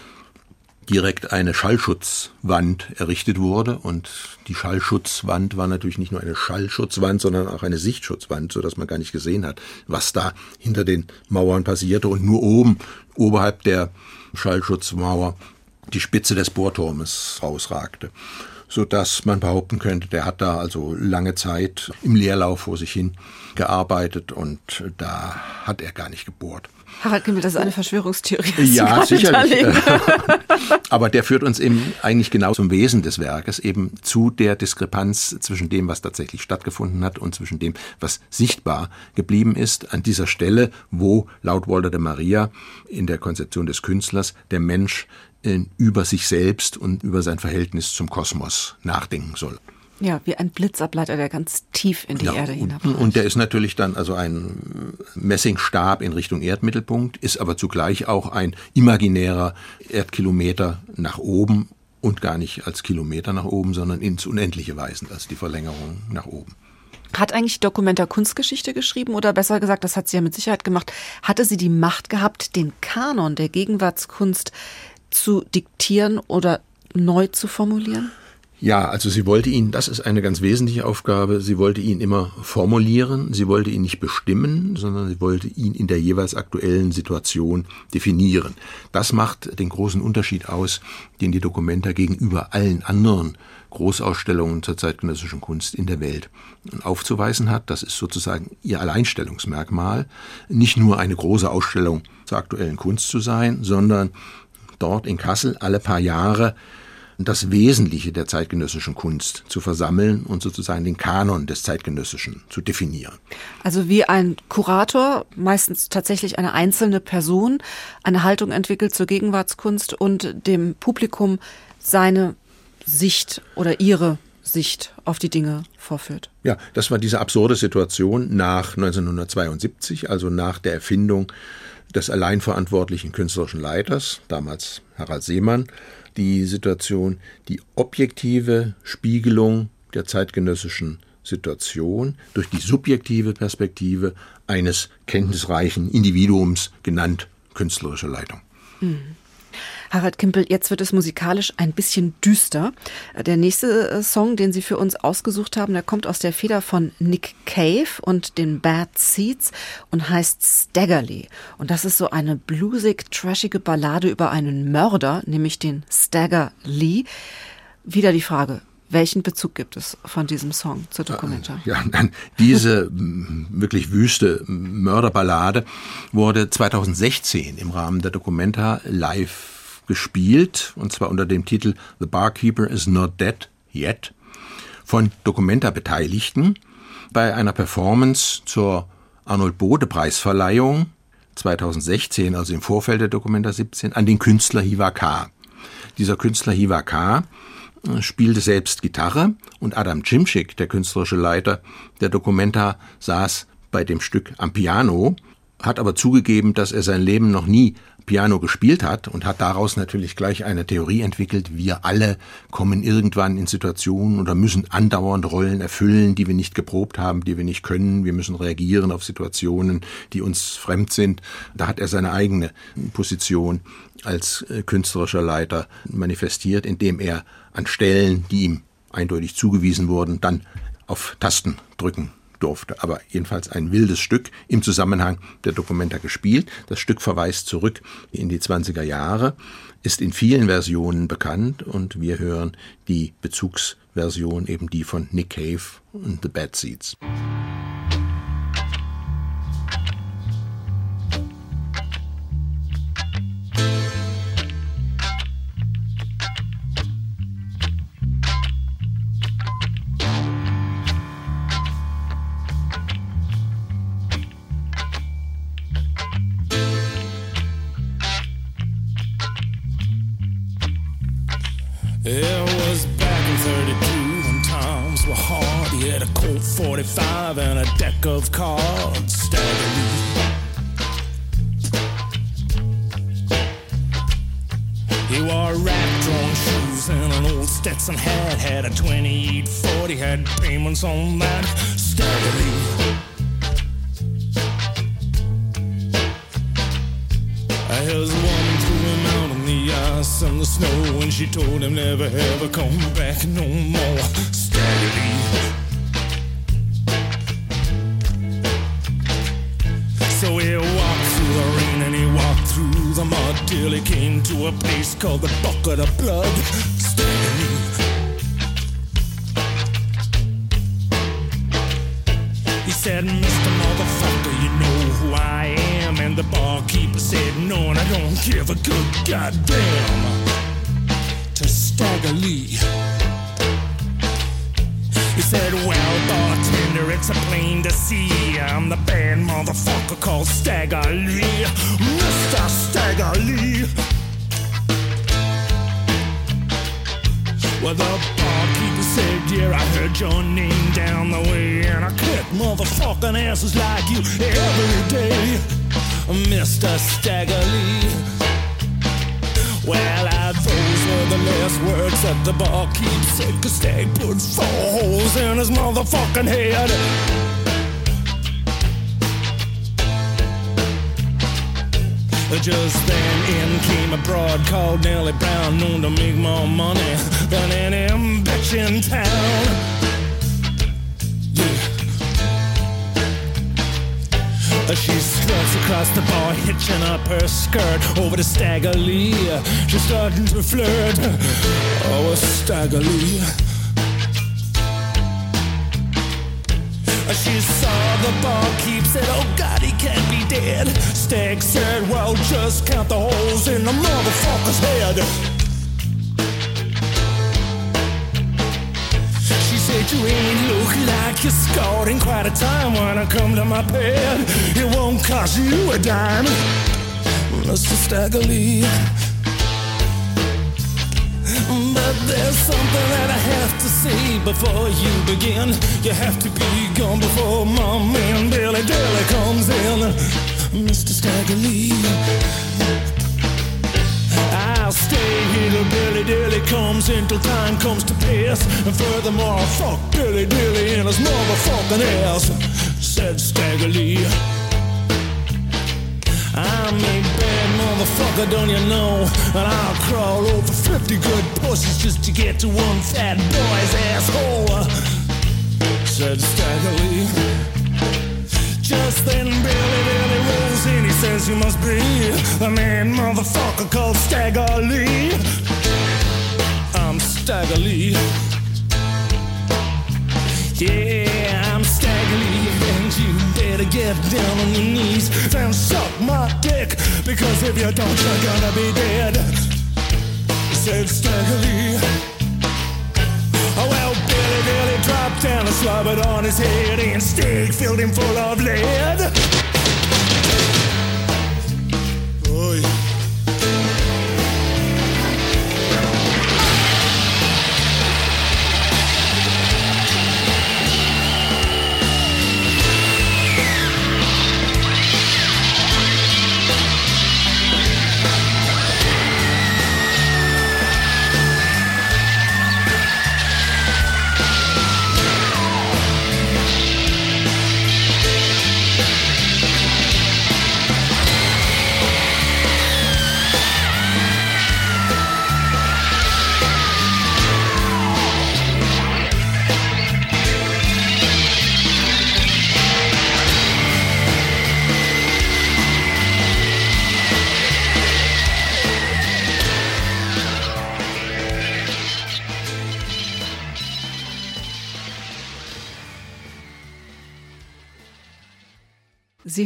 direkt 0.90 1.32
eine 1.32 1.54
Schallschutzwand 1.54 2.88
errichtet 2.98 3.40
wurde. 3.40 3.78
Und 3.78 4.10
die 4.48 4.56
Schallschutzwand 4.56 5.56
war 5.56 5.68
natürlich 5.68 5.98
nicht 5.98 6.12
nur 6.12 6.22
eine 6.22 6.36
Schallschutzwand, 6.36 7.22
sondern 7.22 7.48
auch 7.48 7.64
eine 7.64 7.78
Sichtschutzwand, 7.78 8.52
so 8.52 8.62
dass 8.62 8.78
man 8.78 8.88
gar 8.88 8.98
nicht 8.98 9.12
gesehen 9.12 9.46
hat, 9.46 9.62
was 9.88 10.14
da 10.14 10.34
hinter 10.58 10.84
den 10.84 11.06
Mauern 11.30 11.64
passierte. 11.64 12.08
Und 12.08 12.24
nur 12.24 12.42
oben 12.42 12.80
oberhalb 13.16 13.64
der 13.64 13.92
Schallschutzmauer 14.34 15.36
die 15.94 16.00
Spitze 16.00 16.36
des 16.36 16.50
Bohrturmes 16.50 17.40
rausragte. 17.42 18.12
So 18.68 18.86
dass 18.86 19.26
man 19.26 19.40
behaupten 19.40 19.80
könnte, 19.80 20.08
der 20.08 20.26
hat 20.26 20.42
da 20.42 20.58
also 20.58 20.96
lange 20.96 21.34
Zeit 21.34 21.92
im 22.04 22.16
Leerlauf 22.16 22.62
vor 22.62 22.78
sich 22.78 22.92
hin 22.92 23.16
gearbeitet 23.56 24.32
und 24.32 24.60
da 24.98 25.36
hat 25.64 25.82
er 25.82 25.92
gar 25.92 26.10
nicht 26.10 26.26
gebohrt. 26.26 26.70
Harald 27.04 27.24
Gimmel, 27.24 27.42
das 27.42 27.54
ist 27.54 27.60
eine 27.60 27.72
Verschwörungstheorie. 27.72 28.64
Ja, 28.64 29.06
sicherlich. 29.06 29.66
Aber 30.90 31.10
der 31.10 31.24
führt 31.24 31.44
uns 31.44 31.60
eben 31.60 31.94
eigentlich 32.02 32.32
genau 32.32 32.54
zum 32.54 32.72
Wesen 32.72 33.02
des 33.02 33.20
Werkes, 33.20 33.60
eben 33.60 33.94
zu 34.02 34.30
der 34.30 34.56
Diskrepanz 34.56 35.38
zwischen 35.40 35.70
dem, 35.70 35.88
was 35.88 36.02
tatsächlich 36.02 36.42
stattgefunden 36.42 37.04
hat 37.04 37.18
und 37.18 37.36
zwischen 37.36 37.60
dem, 37.60 37.74
was 38.00 38.20
sichtbar 38.30 38.90
geblieben 39.16 39.56
ist, 39.56 39.94
an 39.94 40.04
dieser 40.04 40.28
Stelle, 40.28 40.72
wo 40.92 41.28
laut 41.42 41.68
Walter 41.68 41.90
de 41.90 42.00
Maria 42.00 42.50
in 42.88 43.08
der 43.08 43.18
Konzeption 43.18 43.66
des 43.66 43.82
Künstlers 43.82 44.34
der 44.52 44.60
Mensch 44.60 45.08
äh, 45.44 45.60
über 45.78 46.06
sich 46.06 46.28
selbst 46.28 46.78
und 46.78 47.04
über 47.04 47.22
sein 47.22 47.40
Verhältnis 47.40 47.94
zum 47.94 48.10
Kosmos 48.10 48.76
nachdenken 48.84 49.34
soll. 49.36 49.58
Ja, 50.02 50.22
wie 50.24 50.36
ein 50.36 50.50
Blitzableiter, 50.50 51.18
der 51.18 51.30
ganz 51.30 51.66
tief 51.74 52.06
in 52.08 52.18
die 52.18 52.26
ja, 52.26 52.34
Erde 52.34 52.54
hinab. 52.54 52.86
Und 52.86 53.16
der 53.16 53.24
ist 53.24 53.36
natürlich 53.36 53.76
dann 53.76 53.96
also 53.96 54.14
ein 54.14 54.94
Messingstab 55.16 56.02
in 56.02 56.14
Richtung 56.14 56.42
Erdmittelpunkt, 56.42 57.18
ist 57.18 57.38
aber 57.38 57.58
zugleich 57.58 58.08
auch 58.08 58.32
ein 58.32 58.56
imaginärer 58.74 59.56
Erdkilometer 59.90 60.80
nach 60.96 61.18
oben 61.18 61.70
und 62.02 62.22
gar 62.22 62.38
nicht 62.38 62.66
als 62.66 62.84
Kilometer 62.84 63.34
nach 63.34 63.44
oben, 63.46 63.74
sondern 63.74 64.00
ins 64.00 64.26
Unendliche 64.26 64.78
weisend, 64.78 65.12
als 65.12 65.28
die 65.28 65.36
Verlängerung 65.36 66.02
nach 66.10 66.26
oben. 66.26 66.56
Hat 67.18 67.34
eigentlich 67.34 67.60
Dokumenta 67.60 68.06
Kunstgeschichte 68.06 68.74
geschrieben 68.74 69.16
oder 69.16 69.34
besser 69.34 69.60
gesagt, 69.60 69.84
das 69.84 69.98
hat 69.98 70.08
sie 70.08 70.18
ja 70.18 70.22
mit 70.22 70.36
Sicherheit 70.36 70.64
gemacht, 70.64 70.94
hatte 71.24 71.44
sie 71.44 71.58
die 71.58 71.70
Macht 71.70 72.10
gehabt, 72.10 72.56
den 72.56 72.72
Kanon 72.82 73.36
der 73.36 73.50
Gegenwartskunst 73.50 74.52
zu 75.10 75.44
diktieren 75.44 76.20
oder 76.20 76.62
neu 76.94 77.28
zu 77.28 77.48
formulieren? 77.48 78.12
Ja, 78.62 78.90
also 78.90 79.10
sie 79.10 79.26
wollte 79.26 79.50
ihn, 79.50 79.72
das 79.72 79.88
ist 79.88 80.02
eine 80.02 80.22
ganz 80.22 80.42
wesentliche 80.42 80.86
Aufgabe, 80.86 81.40
sie 81.40 81.58
wollte 81.58 81.80
ihn 81.80 82.02
immer 82.02 82.34
formulieren, 82.42 83.34
sie 83.34 83.48
wollte 83.48 83.70
ihn 83.70 83.84
nicht 83.84 84.02
bestimmen, 84.02 84.76
sondern 84.76 85.08
sie 85.08 85.22
wollte 85.22 85.48
ihn 85.48 85.74
in 85.74 85.88
der 85.88 86.02
jeweils 86.02 86.36
aktuellen 86.36 86.92
Situation 86.92 87.66
definieren. 87.94 88.56
Das 88.92 89.14
macht 89.14 89.58
den 89.58 89.70
großen 89.70 90.02
Unterschied 90.02 90.50
aus, 90.50 90.82
den 91.22 91.32
die 91.32 91.40
Dokumenta 91.40 91.94
gegenüber 91.94 92.54
allen 92.54 92.84
anderen 92.84 93.38
Großausstellungen 93.70 94.62
zur 94.62 94.76
zeitgenössischen 94.76 95.40
Kunst 95.40 95.74
in 95.74 95.86
der 95.86 96.02
Welt 96.02 96.30
aufzuweisen 96.84 97.50
hat. 97.50 97.70
Das 97.70 97.82
ist 97.82 97.98
sozusagen 97.98 98.58
ihr 98.62 98.82
Alleinstellungsmerkmal, 98.82 100.06
nicht 100.50 100.76
nur 100.76 101.00
eine 101.00 101.16
große 101.16 101.50
Ausstellung 101.50 102.02
zur 102.26 102.38
aktuellen 102.38 102.76
Kunst 102.76 103.08
zu 103.08 103.22
sein, 103.22 103.60
sondern 103.64 104.12
dort 104.80 105.08
in 105.08 105.16
Kassel 105.16 105.56
alle 105.60 105.80
paar 105.80 106.00
Jahre 106.00 106.56
das 107.26 107.52
Wesentliche 107.52 108.14
der 108.14 108.28
zeitgenössischen 108.28 108.96
Kunst 108.96 109.44
zu 109.50 109.60
versammeln 109.60 110.24
und 110.24 110.42
sozusagen 110.42 110.86
den 110.86 110.96
Kanon 110.96 111.48
des 111.48 111.64
Zeitgenössischen 111.64 112.44
zu 112.50 112.62
definieren. 112.62 113.18
Also 113.62 113.90
wie 113.90 114.06
ein 114.06 114.38
Kurator, 114.48 115.26
meistens 115.36 115.90
tatsächlich 115.90 116.40
eine 116.40 116.54
einzelne 116.54 117.02
Person, 117.02 117.60
eine 118.04 118.24
Haltung 118.24 118.52
entwickelt 118.52 118.96
zur 118.96 119.06
Gegenwartskunst 119.06 119.94
und 119.94 120.48
dem 120.48 120.76
Publikum 120.76 121.40
seine 121.78 122.36
Sicht 122.86 123.42
oder 123.56 123.82
ihre 123.82 124.18
Sicht 124.42 124.94
auf 125.04 125.20
die 125.20 125.30
Dinge 125.30 125.64
vorführt. 125.78 126.30
Ja, 126.44 126.58
das 126.74 126.90
war 126.90 127.00
diese 127.00 127.20
absurde 127.20 127.56
Situation 127.56 128.36
nach 128.36 128.78
1972, 128.78 130.10
also 130.10 130.30
nach 130.30 130.58
der 130.58 130.74
Erfindung 130.74 131.32
des 131.94 132.10
alleinverantwortlichen 132.10 133.12
künstlerischen 133.12 133.60
Leiters, 133.60 134.22
damals 134.28 134.82
Harald 134.98 135.24
Seemann, 135.24 135.68
die 136.20 136.46
Situation, 136.46 137.18
die 137.48 137.62
objektive 137.76 138.76
Spiegelung 138.84 139.70
der 139.94 140.06
zeitgenössischen 140.06 141.00
Situation 141.24 142.16
durch 142.34 142.50
die 142.50 142.58
subjektive 142.58 143.34
Perspektive 143.34 144.14
eines 144.46 144.90
kenntnisreichen 145.08 145.90
Individuums, 145.90 146.72
genannt 146.84 147.28
künstlerische 147.54 148.08
Leitung. 148.08 148.42
Mhm. 148.82 149.16
Harald 149.90 150.18
Kimpel, 150.18 150.46
jetzt 150.48 150.70
wird 150.70 150.82
es 150.82 150.94
musikalisch 150.94 151.54
ein 151.58 151.74
bisschen 151.74 152.14
düster. 152.24 152.74
Der 153.18 153.38
nächste 153.38 153.90
äh, 153.90 154.04
Song, 154.04 154.36
den 154.36 154.54
Sie 154.54 154.62
für 154.62 154.78
uns 154.78 154.96
ausgesucht 154.96 155.58
haben, 155.58 155.74
der 155.74 155.84
kommt 155.84 156.06
aus 156.06 156.20
der 156.20 156.34
Feder 156.34 156.62
von 156.62 156.92
Nick 157.00 157.36
Cave 157.46 157.88
und 158.02 158.38
den 158.38 158.62
Bad 158.62 158.98
Seeds 158.98 159.52
und 159.90 160.10
heißt 160.10 160.44
Staggerly. 160.44 161.28
Und 161.58 161.72
das 161.72 161.86
ist 161.86 161.98
so 161.98 162.10
eine 162.12 162.36
bluesig, 162.36 163.10
trashige 163.12 163.60
Ballade 163.60 164.10
über 164.10 164.32
einen 164.32 164.72
Mörder, 164.72 165.22
nämlich 165.26 165.60
den 165.60 165.84
Stagger 165.90 166.52
Lee. 166.64 167.04
Wieder 167.84 168.12
die 168.12 168.22
Frage, 168.22 168.62
welchen 168.90 169.24
Bezug 169.24 169.56
gibt 169.56 169.78
es 169.78 169.98
von 170.06 170.28
diesem 170.28 170.52
Song 170.52 170.86
zur 170.90 171.06
Dokumenta? 171.06 171.60
Ja, 171.66 171.84
diese 172.40 172.90
wirklich 172.92 173.92
wüste 173.92 174.44
Mörderballade 174.48 175.66
wurde 176.12 176.50
2016 176.50 177.58
im 177.58 177.72
Rahmen 177.72 178.02
der 178.02 178.12
Dokumenta 178.12 178.82
live 178.86 179.59
gespielt, 179.90 180.72
und 180.76 180.94
zwar 180.94 181.10
unter 181.10 181.26
dem 181.26 181.44
Titel 181.44 181.74
The 182.00 182.06
Barkeeper 182.06 182.70
is 182.70 182.88
not 182.88 183.20
dead 183.20 183.50
yet, 183.74 184.14
von 184.86 185.12
Documenta-Beteiligten 185.26 186.54
bei 187.12 187.34
einer 187.34 187.54
Performance 187.54 188.42
zur 188.46 188.88
Arnold 189.26 189.58
Bode 189.58 189.88
Preisverleihung 189.88 190.86
2016, 191.36 192.36
also 192.36 192.54
im 192.54 192.62
Vorfeld 192.62 193.02
der 193.02 193.08
Documenta 193.08 193.52
17, 193.52 193.94
an 193.94 194.06
den 194.06 194.20
Künstler 194.20 194.62
Hiva 194.62 194.92
K. 194.92 195.32
Dieser 195.98 196.16
Künstler 196.16 196.54
Hiva 196.54 196.84
K. 196.84 197.24
Spielte 198.02 198.42
selbst 198.42 198.84
Gitarre 198.84 199.34
und 199.60 199.76
Adam 199.76 200.04
Cimcik, 200.06 200.56
der 200.58 200.68
künstlerische 200.68 201.16
Leiter 201.16 201.62
der 202.00 202.10
Documenta, 202.10 202.78
saß 203.00 203.48
bei 203.72 203.84
dem 203.84 204.02
Stück 204.02 204.34
am 204.38 204.54
Piano, 204.54 205.16
hat 205.62 205.80
aber 205.80 205.96
zugegeben, 205.96 206.54
dass 206.54 206.72
er 206.72 206.84
sein 206.84 207.02
Leben 207.02 207.32
noch 207.32 207.48
nie 207.48 207.76
Piano 208.10 208.40
gespielt 208.40 208.82
hat 208.82 209.08
und 209.08 209.24
hat 209.24 209.40
daraus 209.40 209.78
natürlich 209.78 210.16
gleich 210.16 210.44
eine 210.44 210.66
Theorie 210.66 211.02
entwickelt. 211.02 211.56
Wir 211.56 211.86
alle 211.86 212.18
kommen 212.50 212.82
irgendwann 212.82 213.38
in 213.38 213.46
Situationen 213.46 214.20
oder 214.20 214.34
müssen 214.34 214.66
andauernd 214.72 215.32
Rollen 215.32 215.62
erfüllen, 215.62 216.16
die 216.16 216.26
wir 216.26 216.34
nicht 216.34 216.56
geprobt 216.56 216.98
haben, 216.98 217.24
die 217.24 217.38
wir 217.38 217.44
nicht 217.44 217.62
können. 217.62 218.06
Wir 218.06 218.14
müssen 218.14 218.34
reagieren 218.34 218.92
auf 218.92 219.04
Situationen, 219.04 219.82
die 220.12 220.24
uns 220.24 220.56
fremd 220.56 220.92
sind. 220.92 221.22
Da 221.54 221.68
hat 221.68 221.80
er 221.80 221.88
seine 221.88 222.12
eigene 222.12 222.50
Position 222.94 223.60
als 224.04 224.42
äh, 224.50 224.64
künstlerischer 224.64 225.22
Leiter 225.22 225.68
manifestiert, 225.86 226.66
indem 226.66 227.00
er 227.00 227.26
an 227.54 227.68
Stellen, 227.68 228.26
die 228.32 228.46
ihm 228.46 228.62
eindeutig 228.90 229.36
zugewiesen 229.36 229.88
wurden, 229.88 230.20
dann 230.20 230.48
auf 230.88 231.16
Tasten 231.20 231.58
drücken 231.78 232.12
durfte. 232.40 232.82
Aber 232.82 233.02
jedenfalls 233.10 233.50
ein 233.50 233.72
wildes 233.72 234.00
Stück 234.00 234.32
im 234.48 234.62
Zusammenhang 234.62 235.20
der 235.44 235.54
Dokumenta 235.54 235.98
gespielt. 235.98 236.50
Das 236.68 236.80
Stück 236.80 237.02
verweist 237.02 237.48
zurück 237.48 237.82
in 238.12 238.30
die 238.30 238.40
20er 238.40 238.84
Jahre, 238.84 239.36
ist 239.84 240.02
in 240.02 240.14
vielen 240.14 240.48
Versionen 240.48 241.08
bekannt 241.08 241.64
und 241.64 242.02
wir 242.02 242.20
hören 242.20 242.58
die 242.88 243.14
Bezugsversion, 243.22 244.48
eben 244.48 244.70
die 244.70 244.84
von 244.84 245.08
Nick 245.12 245.32
Cave 245.32 245.62
und 245.94 246.20
The 246.24 246.30
Bad 246.30 246.56
Seeds. 246.56 246.98
45 277.34 277.38
and 277.38 277.60
a 277.60 277.78
deck 277.78 278.06
of 278.06 278.32
cards. 278.32 279.14
Staggerly. 279.14 279.90
He 285.10 285.22
wore 285.22 285.54
wrap 285.64 286.02
drawn 286.04 286.34
shoes 286.36 286.90
and 286.90 287.14
an 287.14 287.26
old 287.36 287.48
Stetson 287.48 287.96
hat. 287.96 288.38
Had 288.40 288.66
a 288.66 288.70
2840, 288.70 289.96
had 289.96 290.26
payments 290.42 290.84
on 290.84 291.20
that. 291.20 291.46
Staggerly. 291.78 292.98
His 297.84 298.14
woman 298.14 298.58
threw 298.60 298.78
him 298.78 299.06
out 299.08 299.32
on 299.32 299.46
the 299.46 299.74
ice 299.98 300.22
and 300.22 300.40
the 300.40 300.46
snow, 300.46 301.00
and 301.02 301.12
she 301.12 301.26
told 301.28 301.62
him 301.62 301.74
never 301.76 302.06
ever 302.06 302.48
come 302.50 302.78
back 302.94 303.26
no 303.26 303.48
more. 303.48 304.00
Staggerly. 304.32 305.29
Till 313.50 313.72
he 313.72 313.82
came 313.82 314.22
to 314.22 314.46
a 314.46 314.52
place 314.52 314.94
called 314.94 315.22
the 315.22 315.32
Bucket 315.42 315.80
of 315.80 315.90
Blood. 315.98 316.32
Staggerly. 316.78 317.56
He 322.66 322.72
said, 322.72 323.06
Mr. 323.06 323.50
Motherfucker, 323.62 324.34
you 324.44 324.52
know 324.62 324.80
who 325.00 325.14
I 325.16 325.56
am. 325.82 325.98
And 325.98 326.16
the 326.16 326.28
barkeeper 326.38 327.00
said, 327.00 327.34
No, 327.48 327.58
and 327.72 327.80
I 327.80 327.86
don't 327.90 328.18
give 328.24 328.52
a 328.52 328.58
good 328.70 328.88
goddamn. 329.10 330.26
To 331.34 331.48
Stagger 331.48 332.14
Lee. 332.14 332.60
He 335.18 335.22
said, 335.32 335.54
Well, 335.54 335.94
bartender, 336.08 336.59
it's 336.88 337.10
a 337.10 337.14
plain 337.28 337.64
to 337.64 337.72
see. 337.72 338.40
I'm 338.40 338.70
the 338.70 338.78
bad 338.86 339.18
motherfucker 339.18 340.00
called 340.00 340.28
Stagger 340.28 340.82
Lee. 340.90 341.46
Mr. 342.00 342.50
Stagger 342.50 343.20
Lee. 343.20 343.66
Well, 347.62 347.76
the 347.76 347.84
barkeeper 348.18 348.82
said, 348.82 349.32
Yeah, 349.32 349.52
I 349.52 349.64
heard 349.76 350.00
your 350.00 350.24
name 350.24 350.72
down 350.74 351.12
the 351.12 351.20
way, 351.30 351.66
and 351.68 351.84
I 351.84 351.90
kick 351.98 352.26
motherfucking 352.32 353.18
asses 353.28 353.56
like 353.56 353.90
you 353.90 354.00
every 354.00 354.90
day, 354.90 355.40
Mr. 356.30 356.78
Staggerly. 356.80 357.90
Well, 359.68 360.08
I, 360.08 360.29
those 360.44 360.86
were 360.88 361.06
the 361.10 361.22
last 361.30 361.62
words 361.64 362.02
that 362.04 362.26
the 362.26 362.34
barkeep 362.34 363.04
said, 363.18 363.34
cause 363.42 363.54
Stag 363.54 363.88
put 363.96 364.22
four 364.22 364.46
holes 364.46 365.16
in 365.18 365.38
his 365.38 365.50
motherfucking 365.50 366.28
head. 366.28 366.70
Just 372.42 372.88
then 372.88 373.36
in 373.36 373.60
came 373.60 373.94
a 373.94 373.98
broad 374.04 374.40
called 374.48 374.84
Nellie 374.84 375.12
Brown, 375.14 375.58
known 375.58 375.82
to 375.82 375.90
make 375.90 376.16
more 376.16 376.48
money 376.48 376.96
than 377.28 377.52
any 377.52 378.24
bitch 378.24 378.54
in 378.56 378.82
town. 378.82 379.49
Across 385.56 385.90
the 385.92 386.02
bar, 386.02 386.34
hitching 386.34 386.82
up 386.84 387.02
her 387.08 387.28
skirt 387.28 387.82
over 387.98 388.16
the 388.16 388.24
Stagger. 388.24 388.74
She's 389.68 389.82
starting 389.82 390.26
to 390.26 390.44
flirt. 390.44 391.00
Oh, 391.86 392.14
Stagger 392.16 392.80
Lee. 392.80 393.22
She 397.24 397.40
saw 397.42 397.98
the 398.02 398.14
barkeep, 398.22 398.84
said, 398.86 399.06
Oh 399.08 399.36
God, 399.38 399.62
he 399.62 399.72
can't 399.74 400.08
be 400.10 400.28
dead. 400.28 400.68
Stag 400.94 401.42
said, 401.42 401.90
Well, 401.90 402.14
just 402.16 402.68
count 402.68 402.90
the 402.90 403.00
holes 403.00 403.48
in 403.48 403.66
the 403.66 403.72
motherfucker's 403.72 404.60
head. 404.60 405.29
She 409.88 409.96
You 409.96 410.06
ain't 410.08 410.48
look 410.50 410.76
like 410.88 411.24
you 411.24 411.30
scored 411.30 411.88
in 411.88 412.00
quite 412.02 412.26
a 412.26 412.32
time 412.32 412.74
when 412.74 412.98
I 412.98 413.06
come 413.06 413.34
to 413.36 413.46
my 413.46 413.62
bed. 413.62 414.26
It 414.56 414.76
won't 414.76 415.02
cost 415.04 415.40
you 415.40 415.72
a 415.72 415.80
dime, 415.80 416.26
Mr. 417.48 417.76
Staggerly. 417.86 418.64
But 421.74 421.96
there's 422.08 422.38
something 422.38 422.88
that 422.96 423.10
I 423.10 423.20
have 423.34 423.54
to 423.64 423.70
say 423.70 424.20
before 424.26 424.68
you 424.68 424.92
begin. 425.06 425.56
You 425.82 425.94
have 425.94 426.20
to 426.20 426.30
be 426.30 426.52
gone 426.76 427.00
before 427.00 427.46
my 427.46 427.80
man 427.94 428.30
Billy 428.30 428.62
Dilly 428.64 429.04
comes 429.16 429.48
in. 429.48 429.80
Mr. 430.68 430.92
Staggerly. 430.92 432.89
I'll 434.70 434.74
stay 434.74 435.24
here 435.34 435.50
till 435.50 435.64
Billy 435.72 436.04
Dilly 436.04 436.42
comes 436.42 436.90
until 436.90 437.18
time 437.18 437.58
comes 437.58 437.84
to 437.86 437.94
pass. 437.96 438.46
And 438.68 438.76
furthermore, 438.76 439.40
I'll 439.40 439.54
fuck 439.58 439.80
Billy 439.92 440.28
Dilly 440.28 440.76
in 440.76 440.86
his 440.86 441.00
motherfucking 441.00 441.82
ass, 442.06 442.26
said 442.80 443.16
Staggerly. 443.16 443.98
I'm 446.36 446.76
a 446.76 447.02
bad 447.18 447.50
motherfucker, 447.60 448.30
don't 448.30 448.50
you 448.50 448.62
know? 448.70 449.10
And 449.34 449.48
I'll 449.58 449.76
crawl 449.90 450.28
over 450.28 450.54
50 450.54 450.98
good 450.98 451.26
pussies 451.42 451.80
just 451.80 452.04
to 452.04 452.12
get 452.12 452.38
to 452.42 452.48
one 452.48 452.80
fat 452.82 453.18
boy's 453.18 453.74
asshole. 453.90 454.70
Said 455.88 456.22
Stagger 456.22 456.84
Lee. 456.84 457.29
Just 458.70 459.04
then 459.04 459.26
Billy 459.26 459.84
Billy 459.88 460.20
rolls 460.30 460.66
in, 460.68 460.84
he 460.84 460.92
says 460.92 461.28
you 461.28 461.36
must 461.36 461.60
be 461.60 461.80
the 462.38 462.52
man 462.52 462.94
motherfucker 462.94 463.68
called 463.72 463.96
Stagger 463.96 464.46
Lee. 464.62 465.12
I'm 466.76 467.00
Stagger 467.00 467.56
Lee. 467.56 467.98
Yeah, 470.54 471.52
I'm 471.52 471.64
Stagger 471.64 472.18
Lee, 472.18 472.48
and 472.76 472.96
you 472.96 473.12
better 473.34 473.68
get 473.72 473.96
down 474.12 474.40
on 474.40 474.54
your 474.54 474.66
knees 474.76 475.34
and 475.34 475.56
suck 475.56 475.90
my 476.02 476.32
dick, 476.40 476.78
because 477.04 477.42
if 477.42 477.58
you 477.58 477.72
don't, 477.72 478.00
you're 478.04 478.24
gonna 478.24 478.52
be 478.54 478.72
dead. 478.74 479.16
Said 480.54 480.88
Stagger 480.88 481.40
Lee. 481.42 481.80
Oh, 483.62 483.68
well, 483.68 483.89
Billy 484.46 484.78
dropped 484.84 485.24
down 485.24 485.46
and 485.46 485.56
slobbered 485.56 486.00
on 486.06 486.24
his 486.24 486.38
head, 486.38 486.80
and 486.80 487.02
Stig 487.02 487.54
filled 487.54 487.80
him 487.80 487.92
full 487.92 488.18
of 488.18 488.42
lead. 488.42 489.49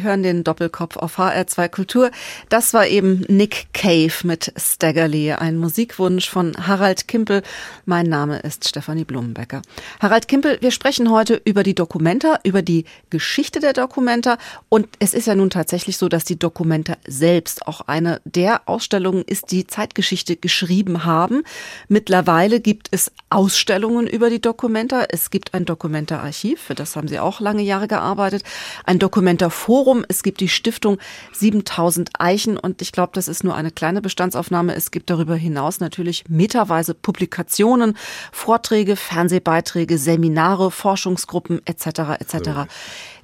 Hören 0.03 0.21
den 0.21 0.43
Doppelkopf 0.43 0.97
auf 0.97 1.17
HR2 1.17 1.69
Kultur. 1.69 2.11
Das 2.49 2.73
war 2.73 2.85
eben 2.87 3.21
Nick 3.29 3.67
Cave 3.73 4.13
mit 4.23 4.51
Staggerly, 4.57 5.31
ein 5.31 5.57
Musikwunsch 5.57 6.29
von 6.29 6.53
Harald 6.67 7.07
Kimpel. 7.07 7.41
Mein 7.85 8.07
Name 8.07 8.39
ist 8.39 8.67
Stefanie 8.67 9.05
Blumenbecker. 9.05 9.61
Harald 10.01 10.27
Kimpel, 10.27 10.57
wir 10.61 10.71
sprechen 10.71 11.09
heute 11.09 11.41
über 11.45 11.63
die 11.63 11.73
Dokumenta, 11.73 12.39
über 12.43 12.61
die 12.61 12.85
Geschichte 13.09 13.61
der 13.61 13.71
Dokumenta. 13.71 14.37
Und 14.67 14.89
es 14.99 15.13
ist 15.13 15.27
ja 15.27 15.35
nun 15.35 15.49
tatsächlich 15.49 15.97
so, 15.97 16.09
dass 16.09 16.25
die 16.25 16.37
Dokumenta 16.37 16.97
selbst 17.07 17.65
auch 17.67 17.81
eine 17.81 18.19
der 18.25 18.67
Ausstellungen 18.67 19.23
ist, 19.25 19.51
die 19.51 19.67
Zeitgeschichte 19.67 20.35
geschrieben 20.35 21.05
haben. 21.05 21.43
Mittlerweile 21.87 22.59
gibt 22.59 22.89
es 22.91 23.11
Ausstellungen 23.29 24.07
über 24.07 24.29
die 24.29 24.41
Dokumenta. 24.41 25.05
Es 25.09 25.29
gibt 25.29 25.53
ein 25.53 25.63
Dokumenta-Archiv, 25.65 26.59
für 26.61 26.75
das 26.75 26.95
haben 26.95 27.07
Sie 27.07 27.19
auch 27.19 27.39
lange 27.39 27.61
Jahre 27.61 27.87
gearbeitet. 27.87 28.43
Ein 28.85 28.99
Dokumenta-Forum. 28.99 29.92
Es 30.07 30.23
gibt 30.23 30.39
die 30.39 30.49
Stiftung 30.49 30.97
7000 31.33 32.11
Eichen 32.19 32.57
und 32.57 32.81
ich 32.81 32.91
glaube, 32.91 33.11
das 33.13 33.27
ist 33.27 33.43
nur 33.43 33.55
eine 33.55 33.71
kleine 33.71 34.01
Bestandsaufnahme. 34.01 34.75
Es 34.75 34.91
gibt 34.91 35.09
darüber 35.09 35.35
hinaus 35.35 35.79
natürlich 35.79 36.23
meterweise 36.27 36.93
Publikationen, 36.93 37.95
Vorträge, 38.31 38.95
Fernsehbeiträge, 38.95 39.97
Seminare, 39.97 40.71
Forschungsgruppen 40.71 41.61
etc. 41.65 42.19
etc. 42.19 42.49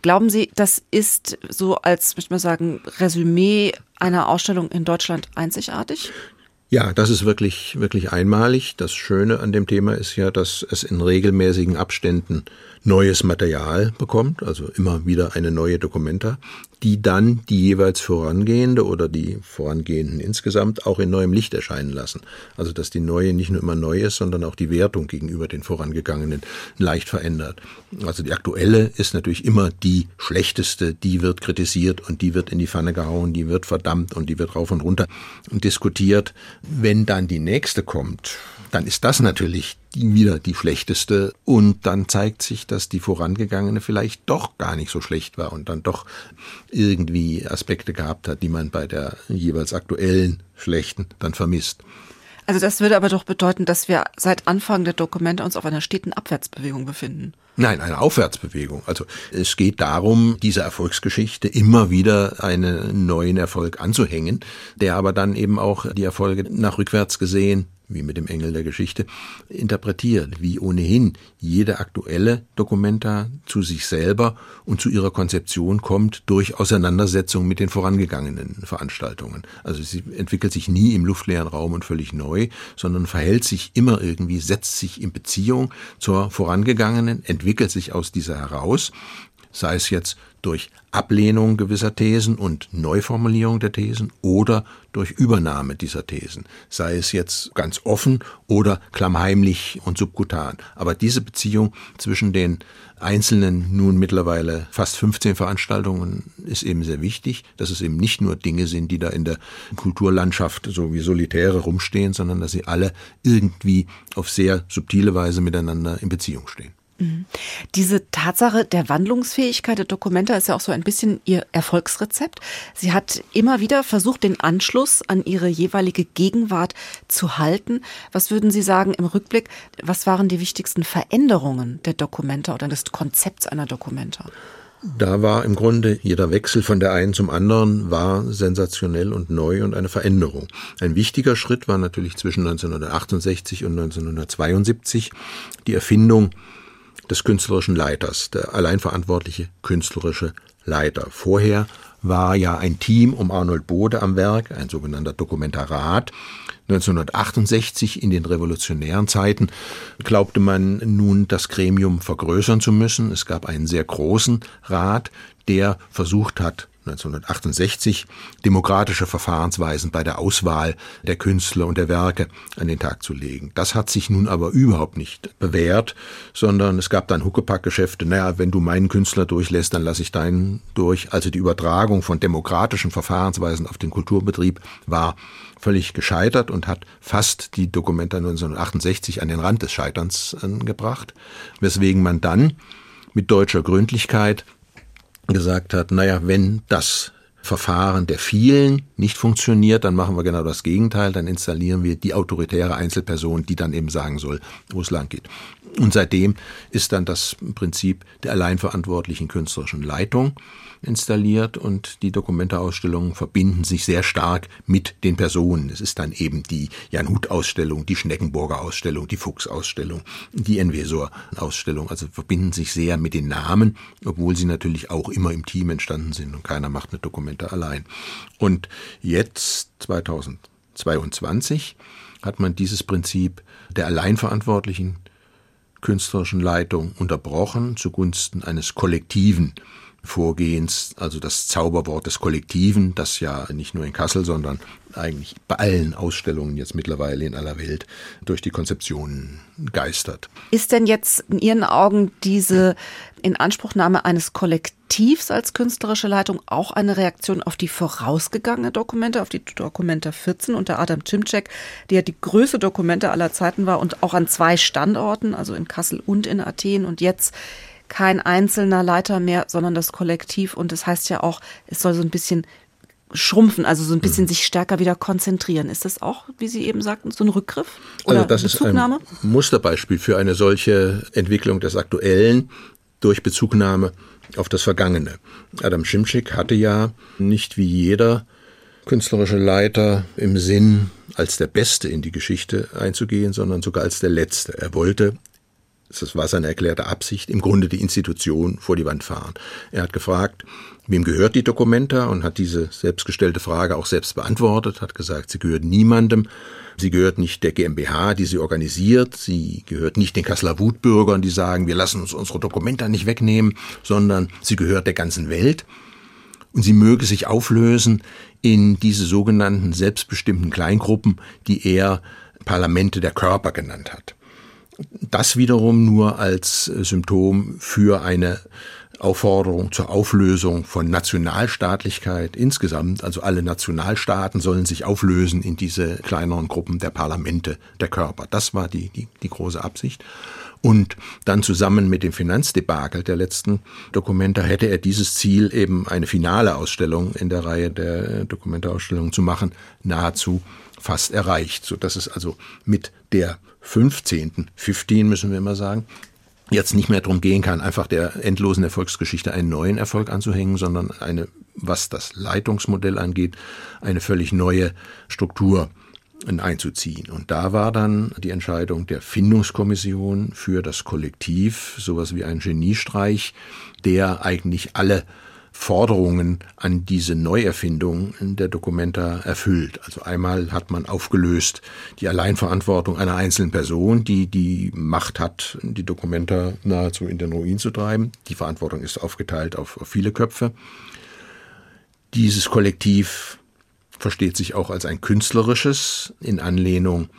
Glauben 0.02 0.30
Sie, 0.30 0.52
das 0.56 0.82
ist 0.92 1.38
so 1.50 1.76
als, 1.78 2.16
möchte 2.16 2.34
man 2.34 2.40
sagen, 2.40 2.82
Resümee 3.00 3.74
einer 4.00 4.30
Ausstellung 4.30 4.70
in 4.70 4.86
Deutschland 4.86 5.28
einzigartig? 5.36 6.12
Ja, 6.72 6.94
das 6.94 7.10
ist 7.10 7.26
wirklich, 7.26 7.80
wirklich 7.80 8.12
einmalig. 8.12 8.76
Das 8.78 8.94
Schöne 8.94 9.40
an 9.40 9.52
dem 9.52 9.66
Thema 9.66 9.96
ist 9.96 10.16
ja, 10.16 10.30
dass 10.30 10.64
es 10.70 10.84
in 10.84 11.02
regelmäßigen 11.02 11.76
Abständen 11.76 12.46
neues 12.84 13.24
Material 13.24 13.92
bekommt, 13.98 14.44
also 14.44 14.68
immer 14.76 15.04
wieder 15.08 15.36
eine 15.36 15.50
neue 15.50 15.80
Dokumenta, 15.80 16.38
die 16.84 17.02
dann 17.02 17.42
die 17.50 17.62
jeweils 17.62 18.00
vorangehende 18.00 18.86
oder 18.86 19.10
die 19.10 19.38
vorangehenden 19.42 20.20
insgesamt 20.20 20.86
auch 20.86 21.00
in 21.00 21.10
neuem 21.10 21.34
Licht 21.34 21.54
erscheinen 21.54 21.92
lassen. 21.92 22.22
Also 22.56 22.72
dass 22.72 22.90
die 22.90 23.00
neue 23.00 23.34
nicht 23.34 23.50
nur 23.50 23.62
immer 23.62 23.76
neu 23.76 24.02
ist, 24.02 24.16
sondern 24.16 24.44
auch 24.44 24.56
die 24.56 24.70
Wertung 24.70 25.08
gegenüber 25.08 25.48
den 25.48 25.64
vorangegangenen 25.64 26.42
leicht 26.78 27.10
verändert. 27.10 27.62
Also 28.06 28.24
die 28.24 28.34
aktuelle 28.34 28.92
ist 28.96 29.14
natürlich 29.14 29.46
immer 29.46 29.70
die 29.84 30.08
schlechteste, 30.18 30.94
die 30.94 31.22
wird 31.22 31.42
kritisiert 31.42 32.08
und 32.08 32.22
die 32.22 32.34
wird 32.34 32.50
in 32.50 32.60
die 32.60 32.68
Pfanne 32.68 32.94
gehauen, 32.94 33.34
die 33.34 33.48
wird 33.48 33.66
verdammt 33.66 34.16
und 34.16 34.30
die 34.30 34.40
wird 34.40 34.56
rauf 34.56 34.72
und 34.72 34.82
runter 34.82 35.08
diskutiert. 35.52 36.34
Wenn 36.62 37.06
dann 37.06 37.28
die 37.28 37.40
nächste 37.40 37.84
kommt, 37.84 38.38
dann 38.72 38.86
ist 38.86 39.04
das 39.04 39.20
natürlich 39.20 39.78
wieder 39.96 40.40
die 40.40 40.54
schlechteste 40.54 41.34
und 41.46 41.86
dann 41.86 42.08
zeigt 42.08 42.42
sich, 42.42 42.68
dass 42.68 42.90
die 42.90 43.00
vorangegangene 43.00 43.82
vielleicht 43.82 44.22
doch 44.28 44.58
gar 44.58 44.76
nicht 44.76 44.92
so 44.92 45.02
schlecht 45.02 45.38
war 45.38 45.54
und 45.54 45.70
dann 45.70 45.84
doch 45.84 46.06
irgendwie 46.70 47.48
Aspekte 47.48 47.94
gehabt 47.94 48.28
hat, 48.28 48.42
die 48.42 48.50
man 48.50 48.70
bei 48.70 48.88
der 48.88 49.18
jeweils 49.28 49.74
aktuellen 49.74 50.44
schlechten 50.56 51.08
dann 51.20 51.34
vermisst. 51.34 51.84
Also 52.46 52.60
das 52.60 52.82
würde 52.82 52.98
aber 52.98 53.10
doch 53.10 53.26
bedeuten, 53.26 53.66
dass 53.66 53.88
wir 53.88 54.06
seit 54.18 54.48
Anfang 54.48 54.84
der 54.84 54.94
Dokumente 54.94 55.44
uns 55.44 55.56
auf 55.56 55.66
einer 55.66 55.82
steten 55.82 56.14
Abwärtsbewegung 56.14 56.86
befinden. 56.86 57.34
Nein, 57.58 57.80
eine 57.80 58.00
Aufwärtsbewegung. 58.00 58.82
Also 58.88 59.06
es 59.32 59.56
geht 59.56 59.82
darum, 59.82 60.38
dieser 60.42 60.64
Erfolgsgeschichte 60.64 61.48
immer 61.48 61.92
wieder 61.92 62.44
einen 62.44 63.06
neuen 63.06 63.38
Erfolg 63.38 63.80
anzuhängen, 63.82 64.40
der 64.78 64.96
aber 64.96 65.14
dann 65.14 65.36
eben 65.36 65.60
auch 65.60 65.94
die 65.94 66.04
Erfolge 66.04 66.46
nach 66.50 66.80
rückwärts 66.80 67.20
gesehen 67.20 67.68
wie 67.90 68.04
mit 68.04 68.18
dem 68.18 68.28
Engel 68.28 68.54
der 68.54 68.64
Geschichte, 68.64 69.06
interpretiert, 69.50 70.42
wie 70.42 70.60
ohnehin 70.60 71.14
jede 71.40 71.80
aktuelle 71.80 72.46
Dokumenta 72.56 73.28
zu 73.46 73.64
sich 73.64 73.88
selber 73.88 74.38
und 74.66 74.80
zu 74.80 74.90
ihrer 74.90 75.12
Konzeption 75.12 75.82
kommt 75.82 76.24
durch 76.28 76.60
Auseinandersetzung 76.60 77.48
mit 77.48 77.60
den 77.60 77.70
vorangegangenen 77.70 78.56
Veranstaltungen. 78.64 79.44
Also 79.64 79.82
sie 79.84 80.04
entwickelt 80.16 80.54
sich 80.54 80.70
nie 80.70 80.94
im 80.94 81.06
luftleeren 81.06 81.48
Raum 81.48 81.74
und 81.74 81.84
völlig 81.84 82.14
neu, 82.14 82.48
sondern 82.76 83.08
verhält 83.08 83.44
sich 83.44 83.72
immer 83.74 84.02
irgendwie, 84.02 84.40
setzt 84.40 84.78
sich 84.78 85.02
in 85.02 85.12
Beziehung 85.12 85.74
zur 85.98 86.30
vorangegangenen, 86.32 87.26
entwickelt 87.26 87.72
sich 87.72 87.94
aus 87.94 88.12
dieser 88.12 88.38
heraus 88.38 88.92
sei 89.52 89.76
es 89.76 89.90
jetzt 89.90 90.18
durch 90.42 90.70
Ablehnung 90.92 91.58
gewisser 91.58 91.96
Thesen 91.96 92.36
und 92.36 92.70
Neuformulierung 92.72 93.60
der 93.60 93.72
Thesen 93.72 94.12
oder 94.22 94.64
durch 94.92 95.12
Übernahme 95.12 95.76
dieser 95.76 96.08
Thesen, 96.08 96.46
sei 96.70 96.98
es 96.98 97.12
jetzt 97.12 97.54
ganz 97.54 97.82
offen 97.84 98.20
oder 98.48 98.80
klammheimlich 98.92 99.80
und 99.86 99.98
subkutan. 99.98 100.58
Aber 100.76 100.96
diese 100.96 101.22
Beziehung 101.22 101.74
zwischen 101.98 102.34
den 102.34 102.60
einzelnen 103.00 103.76
nun 103.76 103.98
mittlerweile 103.98 104.68
fast 104.72 104.98
15 104.98 105.36
Veranstaltungen 105.36 106.32
ist 106.46 106.64
eben 106.64 106.84
sehr 106.84 107.02
wichtig, 107.02 107.44
dass 107.58 107.70
es 107.70 107.82
eben 107.82 107.98
nicht 107.98 108.22
nur 108.22 108.36
Dinge 108.36 108.66
sind, 108.66 108.92
die 108.92 109.00
da 109.00 109.10
in 109.10 109.26
der 109.26 109.38
Kulturlandschaft 109.76 110.70
so 110.72 110.94
wie 110.94 111.00
Solitäre 111.00 111.60
rumstehen, 111.60 112.14
sondern 112.14 112.42
dass 112.42 112.52
sie 112.52 112.66
alle 112.66 112.94
irgendwie 113.24 113.88
auf 114.16 114.30
sehr 114.30 114.64
subtile 114.70 115.14
Weise 115.14 115.42
miteinander 115.42 116.02
in 116.02 116.10
Beziehung 116.10 116.48
stehen. 116.48 116.79
Diese 117.76 118.10
Tatsache 118.12 118.66
der 118.66 118.90
Wandlungsfähigkeit 118.90 119.78
der 119.78 119.86
Dokumente 119.86 120.34
ist 120.34 120.48
ja 120.48 120.56
auch 120.56 120.60
so 120.60 120.72
ein 120.72 120.82
bisschen 120.82 121.22
ihr 121.26 121.46
Erfolgsrezept. 121.52 122.40
Sie 122.74 122.92
hat 122.92 123.24
immer 123.34 123.60
wieder 123.60 123.84
versucht, 123.84 124.24
den 124.24 124.40
Anschluss 124.40 125.02
an 125.08 125.24
ihre 125.24 125.48
jeweilige 125.48 126.06
Gegenwart 126.06 126.74
zu 127.08 127.38
halten. 127.38 127.82
Was 128.12 128.32
würden 128.32 128.52
Sie 128.52 128.62
sagen 128.62 128.94
im 128.94 129.06
Rückblick? 129.06 129.50
Was 129.82 130.08
waren 130.08 130.28
die 130.28 130.40
wichtigsten 130.40 130.84
Veränderungen 130.84 131.80
der 131.86 131.94
Dokumente 131.94 132.54
oder 132.54 132.68
des 132.68 132.84
Konzepts 132.86 133.48
einer 133.48 133.66
Dokumenta? 133.66 134.26
Da 134.98 135.22
war 135.22 135.44
im 135.44 135.56
Grunde 135.56 136.00
jeder 136.04 136.32
Wechsel 136.32 136.64
von 136.64 136.80
der 136.80 136.94
einen 136.94 137.14
zum 137.14 137.30
anderen 137.30 137.92
war 137.92 138.24
sensationell 138.32 139.12
und 139.12 139.30
neu 139.30 139.64
und 139.66 139.76
eine 139.76 139.90
Veränderung. 139.90 140.48
Ein 140.80 140.96
wichtiger 140.96 141.36
Schritt 141.36 141.68
war 141.68 141.78
natürlich 141.78 142.16
zwischen 142.16 142.48
1968 142.48 143.66
und 143.66 143.72
1972 143.72 145.12
die 145.68 145.74
Erfindung 145.74 146.30
des 147.10 147.24
künstlerischen 147.24 147.76
Leiters, 147.76 148.30
der 148.30 148.54
alleinverantwortliche 148.54 149.50
künstlerische 149.62 150.34
Leiter. 150.66 151.08
Vorher 151.10 151.68
war 152.02 152.36
ja 152.36 152.58
ein 152.58 152.80
Team 152.80 153.14
um 153.14 153.32
Arnold 153.32 153.68
Bode 153.68 154.02
am 154.02 154.16
Werk, 154.16 154.52
ein 154.52 154.70
sogenannter 154.70 155.14
Dokumentarat. 155.14 156.12
1968 156.70 158.04
in 158.04 158.12
den 158.12 158.26
revolutionären 158.26 159.08
Zeiten 159.08 159.48
glaubte 160.04 160.40
man 160.40 160.78
nun 160.86 161.28
das 161.28 161.50
Gremium 161.50 162.00
vergrößern 162.00 162.62
zu 162.62 162.72
müssen. 162.72 163.12
Es 163.12 163.26
gab 163.26 163.48
einen 163.48 163.66
sehr 163.66 163.84
großen 163.84 164.42
Rat, 164.64 165.12
der 165.48 165.80
versucht 165.90 166.40
hat, 166.40 166.69
1968 166.90 168.06
demokratische 168.46 169.06
Verfahrensweisen 169.06 169.92
bei 169.92 170.04
der 170.04 170.20
Auswahl 170.20 170.76
der 171.04 171.16
Künstler 171.16 171.68
und 171.68 171.78
der 171.78 171.88
Werke 171.88 172.28
an 172.58 172.68
den 172.68 172.80
Tag 172.80 173.04
zu 173.04 173.14
legen. 173.14 173.52
Das 173.56 173.76
hat 173.76 173.90
sich 173.90 174.10
nun 174.10 174.28
aber 174.28 174.50
überhaupt 174.50 174.98
nicht 174.98 175.38
bewährt, 175.40 175.96
sondern 176.34 176.78
es 176.80 176.90
gab 176.90 177.08
dann 177.08 177.24
Huckepackgeschäfte. 177.24 178.06
Naja, 178.06 178.38
wenn 178.38 178.52
du 178.52 178.60
meinen 178.60 178.90
Künstler 178.90 179.26
durchlässt, 179.26 179.74
dann 179.74 179.84
lasse 179.84 180.02
ich 180.02 180.12
deinen 180.12 180.62
durch. 180.74 181.14
Also 181.14 181.30
die 181.30 181.40
Übertragung 181.40 182.02
von 182.02 182.20
demokratischen 182.20 182.92
Verfahrensweisen 182.92 183.68
auf 183.68 183.78
den 183.78 183.90
Kulturbetrieb 183.90 184.60
war 184.86 185.16
völlig 185.60 185.94
gescheitert 185.94 186.50
und 186.50 186.68
hat 186.68 186.86
fast 187.02 187.56
die 187.58 187.72
Dokumente 187.72 188.18
1968 188.18 189.22
an 189.22 189.28
den 189.28 189.40
Rand 189.40 189.62
des 189.62 189.72
Scheiterns 189.72 190.36
äh, 190.42 190.48
gebracht, 190.64 191.14
weswegen 191.60 192.02
man 192.02 192.22
dann 192.22 192.54
mit 193.14 193.30
deutscher 193.30 193.62
Gründlichkeit 193.62 194.46
gesagt 195.34 195.74
hat, 195.74 195.92
naja, 195.92 196.22
wenn 196.24 196.62
das 196.68 197.12
Verfahren 197.42 198.06
der 198.06 198.20
vielen 198.20 198.84
nicht 198.98 199.18
funktioniert, 199.18 199.84
dann 199.84 199.96
machen 199.96 200.16
wir 200.16 200.24
genau 200.24 200.44
das 200.44 200.64
Gegenteil, 200.64 201.12
dann 201.12 201.28
installieren 201.28 201.84
wir 201.84 201.96
die 201.96 202.14
autoritäre 202.14 202.76
Einzelperson, 202.76 203.44
die 203.44 203.56
dann 203.56 203.74
eben 203.74 203.90
sagen 203.90 204.20
soll, 204.20 204.40
wo 204.70 204.82
es 204.82 204.92
lang 204.92 205.10
geht. 205.10 205.24
Und 205.78 205.94
seitdem 205.94 206.36
ist 206.72 206.92
dann 206.92 207.06
das 207.06 207.36
Prinzip 207.56 208.06
der 208.24 208.32
alleinverantwortlichen 208.32 209.28
künstlerischen 209.28 209.84
Leitung 209.84 210.34
installiert 210.82 211.58
und 211.58 212.02
die 212.02 212.12
Dokumenteausstellungen 212.12 213.14
verbinden 213.14 213.64
sich 213.64 213.84
sehr 213.84 214.04
stark 214.04 214.48
mit 214.66 214.96
den 215.04 215.18
Personen. 215.18 215.70
Es 215.70 215.82
ist 215.82 216.00
dann 216.00 216.12
eben 216.14 216.44
die 216.44 216.70
Jan 216.90 217.10
Hut 217.10 217.30
Ausstellung, 217.30 217.86
die 217.86 217.96
Schneckenburger 217.96 218.62
Ausstellung, 218.62 219.08
die 219.08 219.18
Fuchs 219.18 219.48
Ausstellung, 219.48 220.02
die 220.32 220.60
Envesor 220.60 221.12
Ausstellung, 221.36 221.90
also 221.90 222.08
verbinden 222.12 222.54
sich 222.54 222.72
sehr 222.72 222.98
mit 222.98 223.14
den 223.14 223.28
Namen, 223.28 223.78
obwohl 224.06 224.36
sie 224.36 224.46
natürlich 224.46 224.90
auch 224.90 225.10
immer 225.10 225.32
im 225.32 225.46
Team 225.46 225.70
entstanden 225.70 226.14
sind 226.14 226.34
und 226.34 226.44
keiner 226.44 226.70
macht 226.70 226.92
eine 226.92 227.00
Dokumente 227.30 227.52
allein. 227.52 227.86
Und 228.38 228.70
jetzt 229.02 229.72
2022 229.80 231.76
hat 232.22 232.40
man 232.40 232.56
dieses 232.56 232.84
Prinzip 232.84 233.42
der 233.70 233.88
alleinverantwortlichen 233.88 234.98
künstlerischen 235.82 236.42
Leitung 236.42 236.94
unterbrochen 236.98 237.78
zugunsten 237.78 238.44
eines 238.44 238.76
kollektiven 238.76 239.54
Vorgehens, 240.02 240.94
also 240.98 241.20
das 241.20 241.48
Zauberwort 241.48 242.06
des 242.06 242.20
Kollektiven, 242.20 242.96
das 242.96 243.20
ja 243.20 243.46
nicht 243.52 243.76
nur 243.76 243.86
in 243.86 243.92
Kassel, 243.92 244.24
sondern 244.24 244.62
eigentlich 245.00 245.36
bei 245.48 245.56
allen 245.56 245.94
Ausstellungen 245.94 246.58
jetzt 246.58 246.76
mittlerweile 246.76 247.26
in 247.26 247.36
aller 247.36 247.58
Welt 247.58 247.86
durch 248.24 248.42
die 248.42 248.50
Konzeptionen 248.50 249.40
geistert. 249.72 250.30
Ist 250.52 250.72
denn 250.72 250.86
jetzt 250.86 251.24
in 251.30 251.40
Ihren 251.40 251.64
Augen 251.64 252.12
diese 252.24 252.76
Inanspruchnahme 253.22 254.06
eines 254.06 254.34
Kollektivs 254.34 255.32
als 255.32 255.54
künstlerische 255.54 256.08
Leitung 256.08 256.42
auch 256.46 256.72
eine 256.72 256.98
Reaktion 256.98 257.44
auf 257.44 257.58
die 257.58 257.68
vorausgegangene 257.68 258.72
Dokumente, 258.72 259.22
auf 259.22 259.30
die 259.30 259.44
Dokumenta 259.44 260.12
14 260.12 260.56
unter 260.56 260.80
Adam 260.80 261.06
Cimcek, 261.06 261.50
die 261.90 261.96
ja 261.96 262.02
die 262.02 262.16
größte 262.20 262.60
Dokumente 262.60 263.12
aller 263.12 263.32
Zeiten 263.32 263.66
war 263.66 263.80
und 263.80 264.02
auch 264.04 264.14
an 264.14 264.28
zwei 264.28 264.58
Standorten, 264.58 265.36
also 265.36 265.54
in 265.54 265.68
Kassel 265.68 266.02
und 266.06 266.28
in 266.28 266.42
Athen 266.42 266.86
und 266.86 267.02
jetzt 267.02 267.34
kein 267.90 268.20
einzelner 268.22 268.84
Leiter 268.84 269.20
mehr, 269.20 269.46
sondern 269.48 269.76
das 269.76 269.92
Kollektiv. 269.92 270.54
Und 270.54 270.72
das 270.72 270.88
heißt 270.88 271.10
ja 271.10 271.22
auch, 271.22 271.42
es 271.68 271.82
soll 271.82 271.94
so 271.94 272.02
ein 272.02 272.12
bisschen 272.12 272.46
schrumpfen, 273.14 273.66
also 273.66 273.84
so 273.84 273.94
ein 273.94 274.00
bisschen 274.00 274.26
mhm. 274.26 274.30
sich 274.30 274.46
stärker 274.46 274.80
wieder 274.80 274.96
konzentrieren. 274.96 275.70
Ist 275.70 275.86
das 275.86 276.02
auch, 276.02 276.26
wie 276.38 276.48
Sie 276.48 276.68
eben 276.68 276.82
sagten, 276.82 277.12
so 277.12 277.24
ein 277.24 277.30
Rückgriff 277.30 277.68
oder 278.04 278.18
also 278.18 278.28
das 278.28 278.44
Bezugnahme? 278.44 279.00
ist 279.02 279.24
ein 279.24 279.32
Musterbeispiel 279.32 280.00
für 280.00 280.18
eine 280.18 280.36
solche 280.36 281.04
Entwicklung 281.14 281.60
des 281.60 281.76
Aktuellen 281.76 282.50
durch 283.00 283.24
Bezugnahme 283.24 283.92
auf 284.38 284.50
das 284.50 284.62
Vergangene. 284.62 285.16
Adam 285.64 285.86
Schimschick 285.86 286.36
hatte 286.36 286.54
ja 286.54 286.92
nicht 287.18 287.58
wie 287.58 287.66
jeder 287.66 288.26
künstlerische 288.86 289.38
Leiter 289.38 290.06
im 290.18 290.38
Sinn, 290.38 290.90
als 291.16 291.38
der 291.38 291.48
Beste 291.48 291.88
in 291.88 292.02
die 292.02 292.12
Geschichte 292.12 292.70
einzugehen, 292.78 293.34
sondern 293.34 293.62
sogar 293.62 293.84
als 293.84 294.00
der 294.00 294.10
Letzte. 294.10 294.58
Er 294.58 294.74
wollte 294.74 295.14
das 295.90 296.16
war 296.16 296.28
seine 296.28 296.48
erklärte 296.48 296.86
Absicht, 296.86 297.30
im 297.30 297.42
Grunde 297.42 297.68
die 297.68 297.82
Institution 297.82 298.60
vor 298.60 298.76
die 298.76 298.86
Wand 298.86 299.04
fahren. 299.04 299.34
Er 299.72 299.84
hat 299.84 299.94
gefragt, 299.94 300.46
wem 300.88 301.04
gehört 301.04 301.36
die 301.36 301.44
Dokumenta 301.44 302.06
und 302.06 302.24
hat 302.24 302.38
diese 302.38 302.70
selbstgestellte 302.72 303.40
Frage 303.40 303.76
auch 303.76 303.86
selbst 303.86 304.16
beantwortet, 304.16 304.82
hat 304.82 304.94
gesagt, 304.94 305.32
sie 305.32 305.40
gehört 305.40 305.64
niemandem. 305.64 306.28
Sie 306.78 306.92
gehört 306.92 307.18
nicht 307.18 307.44
der 307.44 307.52
GmbH, 307.52 308.14
die 308.14 308.26
sie 308.26 308.38
organisiert. 308.38 309.18
Sie 309.18 309.64
gehört 309.66 309.98
nicht 309.98 310.16
den 310.16 310.24
Kasseler 310.24 310.60
Wutbürgern, 310.60 311.22
die 311.22 311.30
sagen, 311.30 311.68
wir 311.68 311.76
lassen 311.76 312.02
uns 312.02 312.14
unsere 312.14 312.40
Dokumenta 312.40 312.88
nicht 312.88 313.06
wegnehmen, 313.06 313.56
sondern 313.84 314.30
sie 314.42 314.56
gehört 314.56 314.88
der 314.88 314.94
ganzen 314.94 315.30
Welt. 315.30 315.66
Und 316.54 316.64
sie 316.64 316.74
möge 316.74 317.06
sich 317.06 317.28
auflösen 317.28 318.02
in 318.42 318.80
diese 318.80 319.06
sogenannten 319.06 319.74
selbstbestimmten 319.74 320.52
Kleingruppen, 320.52 321.20
die 321.48 321.68
er 321.68 322.02
Parlamente 322.46 323.02
der 323.02 323.12
Körper 323.12 323.52
genannt 323.52 323.94
hat. 323.94 324.16
Das 325.02 325.38
wiederum 325.38 325.86
nur 325.86 326.20
als 326.20 326.66
Symptom 326.66 327.56
für 327.60 328.02
eine 328.02 328.40
Aufforderung 329.00 329.72
zur 329.72 329.90
Auflösung 329.90 330.66
von 330.66 330.90
Nationalstaatlichkeit 330.90 332.36
insgesamt. 332.36 333.04
Also 333.04 333.22
alle 333.22 333.42
Nationalstaaten 333.42 334.42
sollen 334.42 334.66
sich 334.66 334.84
auflösen 334.84 335.42
in 335.42 335.56
diese 335.56 335.98
kleineren 335.98 336.48
Gruppen 336.48 336.80
der 336.80 336.90
Parlamente, 336.90 337.58
der 337.80 337.88
Körper. 337.88 338.26
Das 338.30 338.54
war 338.54 338.68
die, 338.68 338.90
die, 338.90 339.08
die 339.24 339.30
große 339.30 339.64
Absicht. 339.64 340.04
Und 340.62 340.98
dann 341.24 341.42
zusammen 341.42 341.88
mit 341.88 342.04
dem 342.04 342.12
Finanzdebakel 342.12 343.04
der 343.04 343.16
letzten 343.16 343.62
Dokumente 343.94 344.44
hätte 344.44 344.66
er 344.66 344.78
dieses 344.78 345.14
Ziel, 345.14 345.54
eben 345.54 345.88
eine 345.88 346.06
finale 346.06 346.56
Ausstellung 346.56 347.14
in 347.16 347.30
der 347.30 347.46
Reihe 347.46 347.72
der 347.72 348.26
Dokumenteausstellungen 348.26 349.14
zu 349.14 349.22
machen, 349.22 349.54
nahezu 349.84 350.42
fast 350.78 351.12
erreicht, 351.12 351.66
so 351.66 351.78
dass 351.78 351.96
es 351.96 352.10
also 352.10 352.36
mit 352.66 352.92
der 353.14 353.38
15. 353.62 354.50
15 354.56 355.08
müssen 355.08 355.32
wir 355.32 355.38
immer 355.38 355.56
sagen, 355.56 355.86
jetzt 356.50 356.74
nicht 356.74 356.90
mehr 356.90 357.02
darum 357.02 357.22
gehen 357.22 357.42
kann, 357.42 357.62
einfach 357.62 357.88
der 357.88 358.24
endlosen 358.26 358.64
Erfolgsgeschichte 358.64 359.34
einen 359.34 359.50
neuen 359.50 359.78
Erfolg 359.78 360.10
anzuhängen, 360.10 360.58
sondern 360.58 360.92
eine, 360.92 361.28
was 361.56 361.90
das 361.90 362.16
Leitungsmodell 362.16 362.98
angeht, 362.98 363.36
eine 363.82 364.00
völlig 364.00 364.32
neue 364.32 364.74
Struktur 365.08 365.70
einzuziehen. 366.26 367.10
Und 367.10 367.32
da 367.32 367.54
war 367.54 367.72
dann 367.72 368.14
die 368.18 368.32
Entscheidung 368.32 368.88
der 368.88 369.02
Findungskommission 369.02 370.32
für 370.34 370.62
das 370.62 370.84
Kollektiv, 370.84 371.76
sowas 371.78 372.14
wie 372.14 372.26
ein 372.26 372.40
Geniestreich, 372.40 373.34
der 373.86 374.26
eigentlich 374.26 374.76
alle 374.76 375.06
Forderungen 375.52 376.40
an 376.56 376.86
diese 376.86 377.16
Neuerfindung 377.16 378.14
der 378.20 378.48
Dokumenta 378.48 379.20
erfüllt. 379.20 379.80
Also 379.84 380.02
einmal 380.02 380.52
hat 380.52 380.72
man 380.72 380.86
aufgelöst 380.86 381.62
die 382.00 382.08
Alleinverantwortung 382.08 382.98
einer 382.98 383.16
einzelnen 383.16 383.52
Person, 383.52 384.04
die 384.04 384.28
die 384.28 384.72
Macht 384.74 385.20
hat, 385.20 385.58
die 385.62 385.86
Dokumenta 385.86 386.54
nahezu 386.64 387.06
in 387.06 387.18
den 387.18 387.34
Ruin 387.34 387.60
zu 387.60 387.72
treiben. 387.72 388.12
Die 388.28 388.36
Verantwortung 388.36 388.82
ist 388.82 388.98
aufgeteilt 388.98 389.56
auf, 389.56 389.78
auf 389.82 389.88
viele 389.88 390.12
Köpfe. 390.12 390.52
Dieses 392.14 392.50
Kollektiv 392.50 393.38
versteht 394.00 394.38
sich 394.38 394.56
auch 394.56 394.70
als 394.70 394.86
ein 394.86 395.02
künstlerisches 395.02 396.14
in 396.22 396.40
Anlehnung 396.40 397.10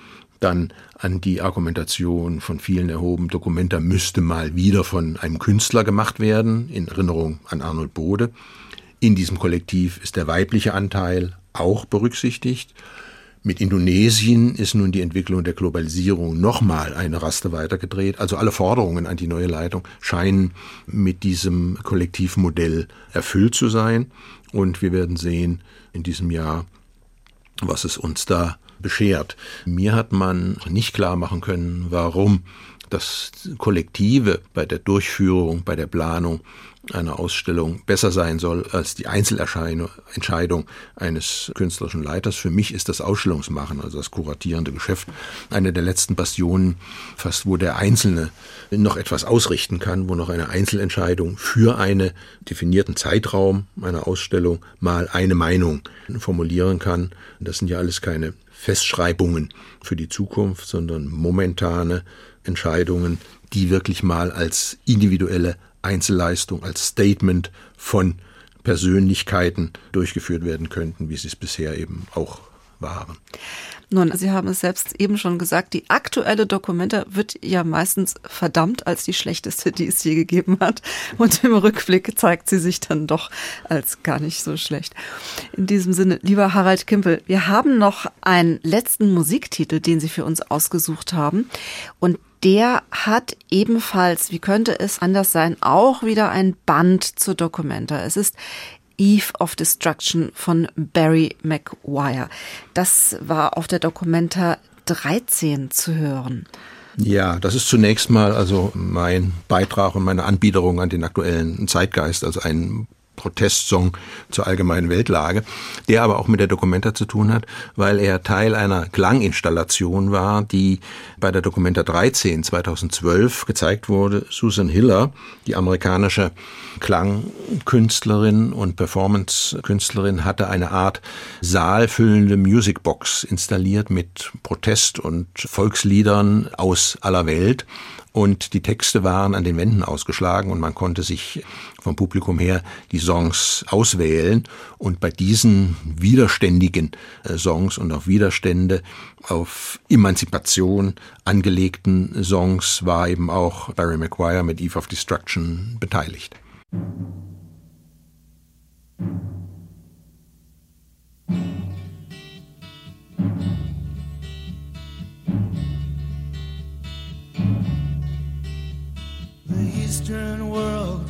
dann 0.40 0.72
an 0.98 1.20
die 1.20 1.40
Argumentation 1.40 2.40
von 2.40 2.58
vielen 2.58 2.88
erhoben, 2.88 3.28
Dokumenta 3.28 3.78
müsste 3.78 4.20
mal 4.20 4.56
wieder 4.56 4.84
von 4.84 5.16
einem 5.18 5.38
Künstler 5.38 5.84
gemacht 5.84 6.18
werden, 6.18 6.68
in 6.70 6.88
Erinnerung 6.88 7.40
an 7.46 7.60
Arnold 7.62 7.94
Bode. 7.94 8.30
In 8.98 9.14
diesem 9.14 9.38
Kollektiv 9.38 10.00
ist 10.02 10.16
der 10.16 10.26
weibliche 10.26 10.74
Anteil 10.74 11.36
auch 11.52 11.84
berücksichtigt. 11.84 12.74
Mit 13.42 13.62
Indonesien 13.62 14.54
ist 14.54 14.74
nun 14.74 14.92
die 14.92 15.00
Entwicklung 15.00 15.42
der 15.44 15.54
Globalisierung 15.54 16.38
nochmal 16.38 16.92
eine 16.92 17.22
Raste 17.22 17.52
weitergedreht. 17.52 18.20
Also 18.20 18.36
alle 18.36 18.52
Forderungen 18.52 19.06
an 19.06 19.16
die 19.16 19.28
neue 19.28 19.46
Leitung 19.46 19.88
scheinen 20.00 20.52
mit 20.86 21.22
diesem 21.22 21.78
Kollektivmodell 21.82 22.88
erfüllt 23.12 23.54
zu 23.54 23.70
sein. 23.70 24.10
Und 24.52 24.82
wir 24.82 24.92
werden 24.92 25.16
sehen 25.16 25.62
in 25.94 26.02
diesem 26.02 26.30
Jahr, 26.30 26.66
was 27.62 27.84
es 27.84 27.96
uns 27.96 28.26
da 28.26 28.58
beschert. 28.82 29.36
Mir 29.64 29.94
hat 29.94 30.12
man 30.12 30.56
nicht 30.68 30.94
klar 30.94 31.16
machen 31.16 31.40
können, 31.40 31.86
warum 31.90 32.42
das 32.90 33.30
Kollektive 33.58 34.40
bei 34.52 34.66
der 34.66 34.78
Durchführung, 34.78 35.62
bei 35.64 35.76
der 35.76 35.86
Planung 35.86 36.40
einer 36.92 37.20
Ausstellung 37.20 37.82
besser 37.84 38.10
sein 38.10 38.38
soll 38.38 38.66
als 38.72 38.94
die 38.94 39.06
Einzelentscheidung 39.06 40.66
eines 40.96 41.52
künstlerischen 41.54 42.02
Leiters. 42.02 42.36
Für 42.36 42.50
mich 42.50 42.72
ist 42.72 42.88
das 42.88 43.00
Ausstellungsmachen, 43.00 43.80
also 43.80 43.98
das 43.98 44.10
kuratierende 44.10 44.72
Geschäft, 44.72 45.06
eine 45.50 45.72
der 45.72 45.82
letzten 45.82 46.14
Bastionen, 46.16 46.76
fast 47.16 47.46
wo 47.46 47.56
der 47.56 47.76
Einzelne 47.76 48.30
noch 48.70 48.96
etwas 48.96 49.24
ausrichten 49.24 49.78
kann, 49.78 50.08
wo 50.08 50.14
noch 50.14 50.30
eine 50.30 50.48
Einzelentscheidung 50.48 51.36
für 51.36 51.78
einen 51.78 52.12
definierten 52.48 52.96
Zeitraum 52.96 53.66
einer 53.80 54.08
Ausstellung 54.08 54.64
mal 54.80 55.08
eine 55.12 55.34
Meinung 55.34 55.82
formulieren 56.18 56.78
kann. 56.78 57.12
Das 57.40 57.58
sind 57.58 57.68
ja 57.68 57.78
alles 57.78 58.00
keine 58.00 58.32
Festschreibungen 58.60 59.54
für 59.82 59.96
die 59.96 60.10
Zukunft, 60.10 60.68
sondern 60.68 61.08
momentane 61.08 62.04
Entscheidungen, 62.44 63.18
die 63.54 63.70
wirklich 63.70 64.02
mal 64.02 64.30
als 64.30 64.76
individuelle 64.84 65.56
Einzelleistung, 65.80 66.62
als 66.62 66.88
Statement 66.88 67.50
von 67.78 68.16
Persönlichkeiten 68.62 69.72
durchgeführt 69.92 70.44
werden 70.44 70.68
könnten, 70.68 71.08
wie 71.08 71.16
sie 71.16 71.28
es 71.28 71.36
bisher 71.36 71.78
eben 71.78 72.06
auch 72.14 72.40
waren. 72.80 73.16
Nun, 73.92 74.12
Sie 74.16 74.30
haben 74.30 74.46
es 74.46 74.60
selbst 74.60 75.00
eben 75.00 75.18
schon 75.18 75.36
gesagt, 75.36 75.74
die 75.74 75.84
aktuelle 75.88 76.46
Dokumenta 76.46 77.04
wird 77.08 77.34
ja 77.44 77.64
meistens 77.64 78.14
verdammt 78.24 78.86
als 78.86 79.04
die 79.04 79.12
schlechteste, 79.12 79.72
die 79.72 79.88
es 79.88 80.04
je 80.04 80.14
gegeben 80.14 80.58
hat. 80.60 80.80
Und 81.18 81.42
im 81.42 81.54
Rückblick 81.54 82.16
zeigt 82.16 82.48
sie 82.48 82.60
sich 82.60 82.78
dann 82.78 83.08
doch 83.08 83.30
als 83.64 84.04
gar 84.04 84.20
nicht 84.20 84.44
so 84.44 84.56
schlecht. 84.56 84.94
In 85.56 85.66
diesem 85.66 85.92
Sinne, 85.92 86.20
lieber 86.22 86.54
Harald 86.54 86.86
Kimpel, 86.86 87.20
wir 87.26 87.48
haben 87.48 87.78
noch 87.78 88.06
einen 88.20 88.60
letzten 88.62 89.12
Musiktitel, 89.12 89.80
den 89.80 89.98
Sie 89.98 90.08
für 90.08 90.24
uns 90.24 90.40
ausgesucht 90.40 91.12
haben. 91.12 91.50
Und 91.98 92.18
der 92.44 92.82
hat 92.90 93.36
ebenfalls, 93.50 94.30
wie 94.30 94.38
könnte 94.38 94.78
es 94.78 95.00
anders 95.00 95.32
sein, 95.32 95.56
auch 95.60 96.02
wieder 96.02 96.30
ein 96.30 96.56
Band 96.64 97.04
zur 97.04 97.34
Dokumenta. 97.34 98.02
Es 98.02 98.16
ist 98.16 98.34
Eve 99.00 99.32
of 99.40 99.56
Destruction 99.56 100.30
von 100.34 100.68
Barry 100.76 101.34
McGuire. 101.42 102.28
Das 102.74 103.16
war 103.20 103.56
auf 103.56 103.66
der 103.66 103.78
Dokumenta 103.78 104.58
13 104.84 105.70
zu 105.70 105.94
hören. 105.94 106.44
Ja, 106.96 107.38
das 107.38 107.54
ist 107.54 107.68
zunächst 107.68 108.10
mal 108.10 108.32
also 108.32 108.72
mein 108.74 109.32
Beitrag 109.48 109.94
und 109.94 110.04
meine 110.04 110.24
Anbiederung 110.24 110.80
an 110.80 110.90
den 110.90 111.02
aktuellen 111.02 111.66
Zeitgeist, 111.66 112.24
also 112.24 112.40
ein 112.40 112.88
Protestsong 113.20 113.96
zur 114.30 114.46
allgemeinen 114.46 114.88
Weltlage, 114.88 115.44
der 115.88 116.02
aber 116.02 116.18
auch 116.18 116.26
mit 116.26 116.40
der 116.40 116.46
Documenta 116.46 116.94
zu 116.94 117.04
tun 117.04 117.34
hat, 117.34 117.44
weil 117.76 117.98
er 117.98 118.22
Teil 118.22 118.54
einer 118.54 118.86
Klanginstallation 118.86 120.10
war, 120.10 120.42
die 120.42 120.80
bei 121.18 121.30
der 121.30 121.42
Documenta 121.42 121.82
13 121.82 122.42
2012 122.42 123.44
gezeigt 123.44 123.90
wurde. 123.90 124.24
Susan 124.30 124.70
Hiller, 124.70 125.12
die 125.46 125.54
amerikanische 125.54 126.30
Klangkünstlerin 126.80 128.54
und 128.54 128.76
Performancekünstlerin, 128.76 130.24
hatte 130.24 130.48
eine 130.48 130.70
Art 130.70 131.02
saalfüllende 131.42 132.38
Musicbox 132.38 133.24
installiert 133.24 133.90
mit 133.90 134.32
Protest- 134.42 134.98
und 134.98 135.26
Volksliedern 135.36 136.48
aus 136.56 136.96
aller 137.02 137.26
Welt 137.26 137.66
und 138.12 138.54
die 138.54 138.62
Texte 138.62 139.04
waren 139.04 139.34
an 139.34 139.44
den 139.44 139.56
Wänden 139.56 139.84
ausgeschlagen 139.84 140.50
und 140.50 140.58
man 140.58 140.74
konnte 140.74 141.02
sich 141.02 141.44
vom 141.80 141.96
Publikum 141.96 142.38
her 142.38 142.62
die 142.92 142.98
Songs 142.98 143.64
auswählen 143.68 144.44
und 144.78 145.00
bei 145.00 145.10
diesen 145.10 145.76
widerständigen 145.84 146.92
äh, 147.24 147.36
Songs 147.36 147.78
und 147.78 147.92
auf 147.92 148.06
Widerstände, 148.06 148.82
auf 149.28 149.80
Emanzipation 149.88 150.94
angelegten 151.24 152.22
Songs 152.22 152.84
war 152.84 153.08
eben 153.08 153.30
auch 153.30 153.72
Barry 153.74 153.96
McGuire 153.96 154.42
mit 154.42 154.60
Eve 154.60 154.78
of 154.78 154.86
Destruction 154.86 155.76
beteiligt. 155.80 156.36
Eastern 169.90 170.48
world, 170.48 171.09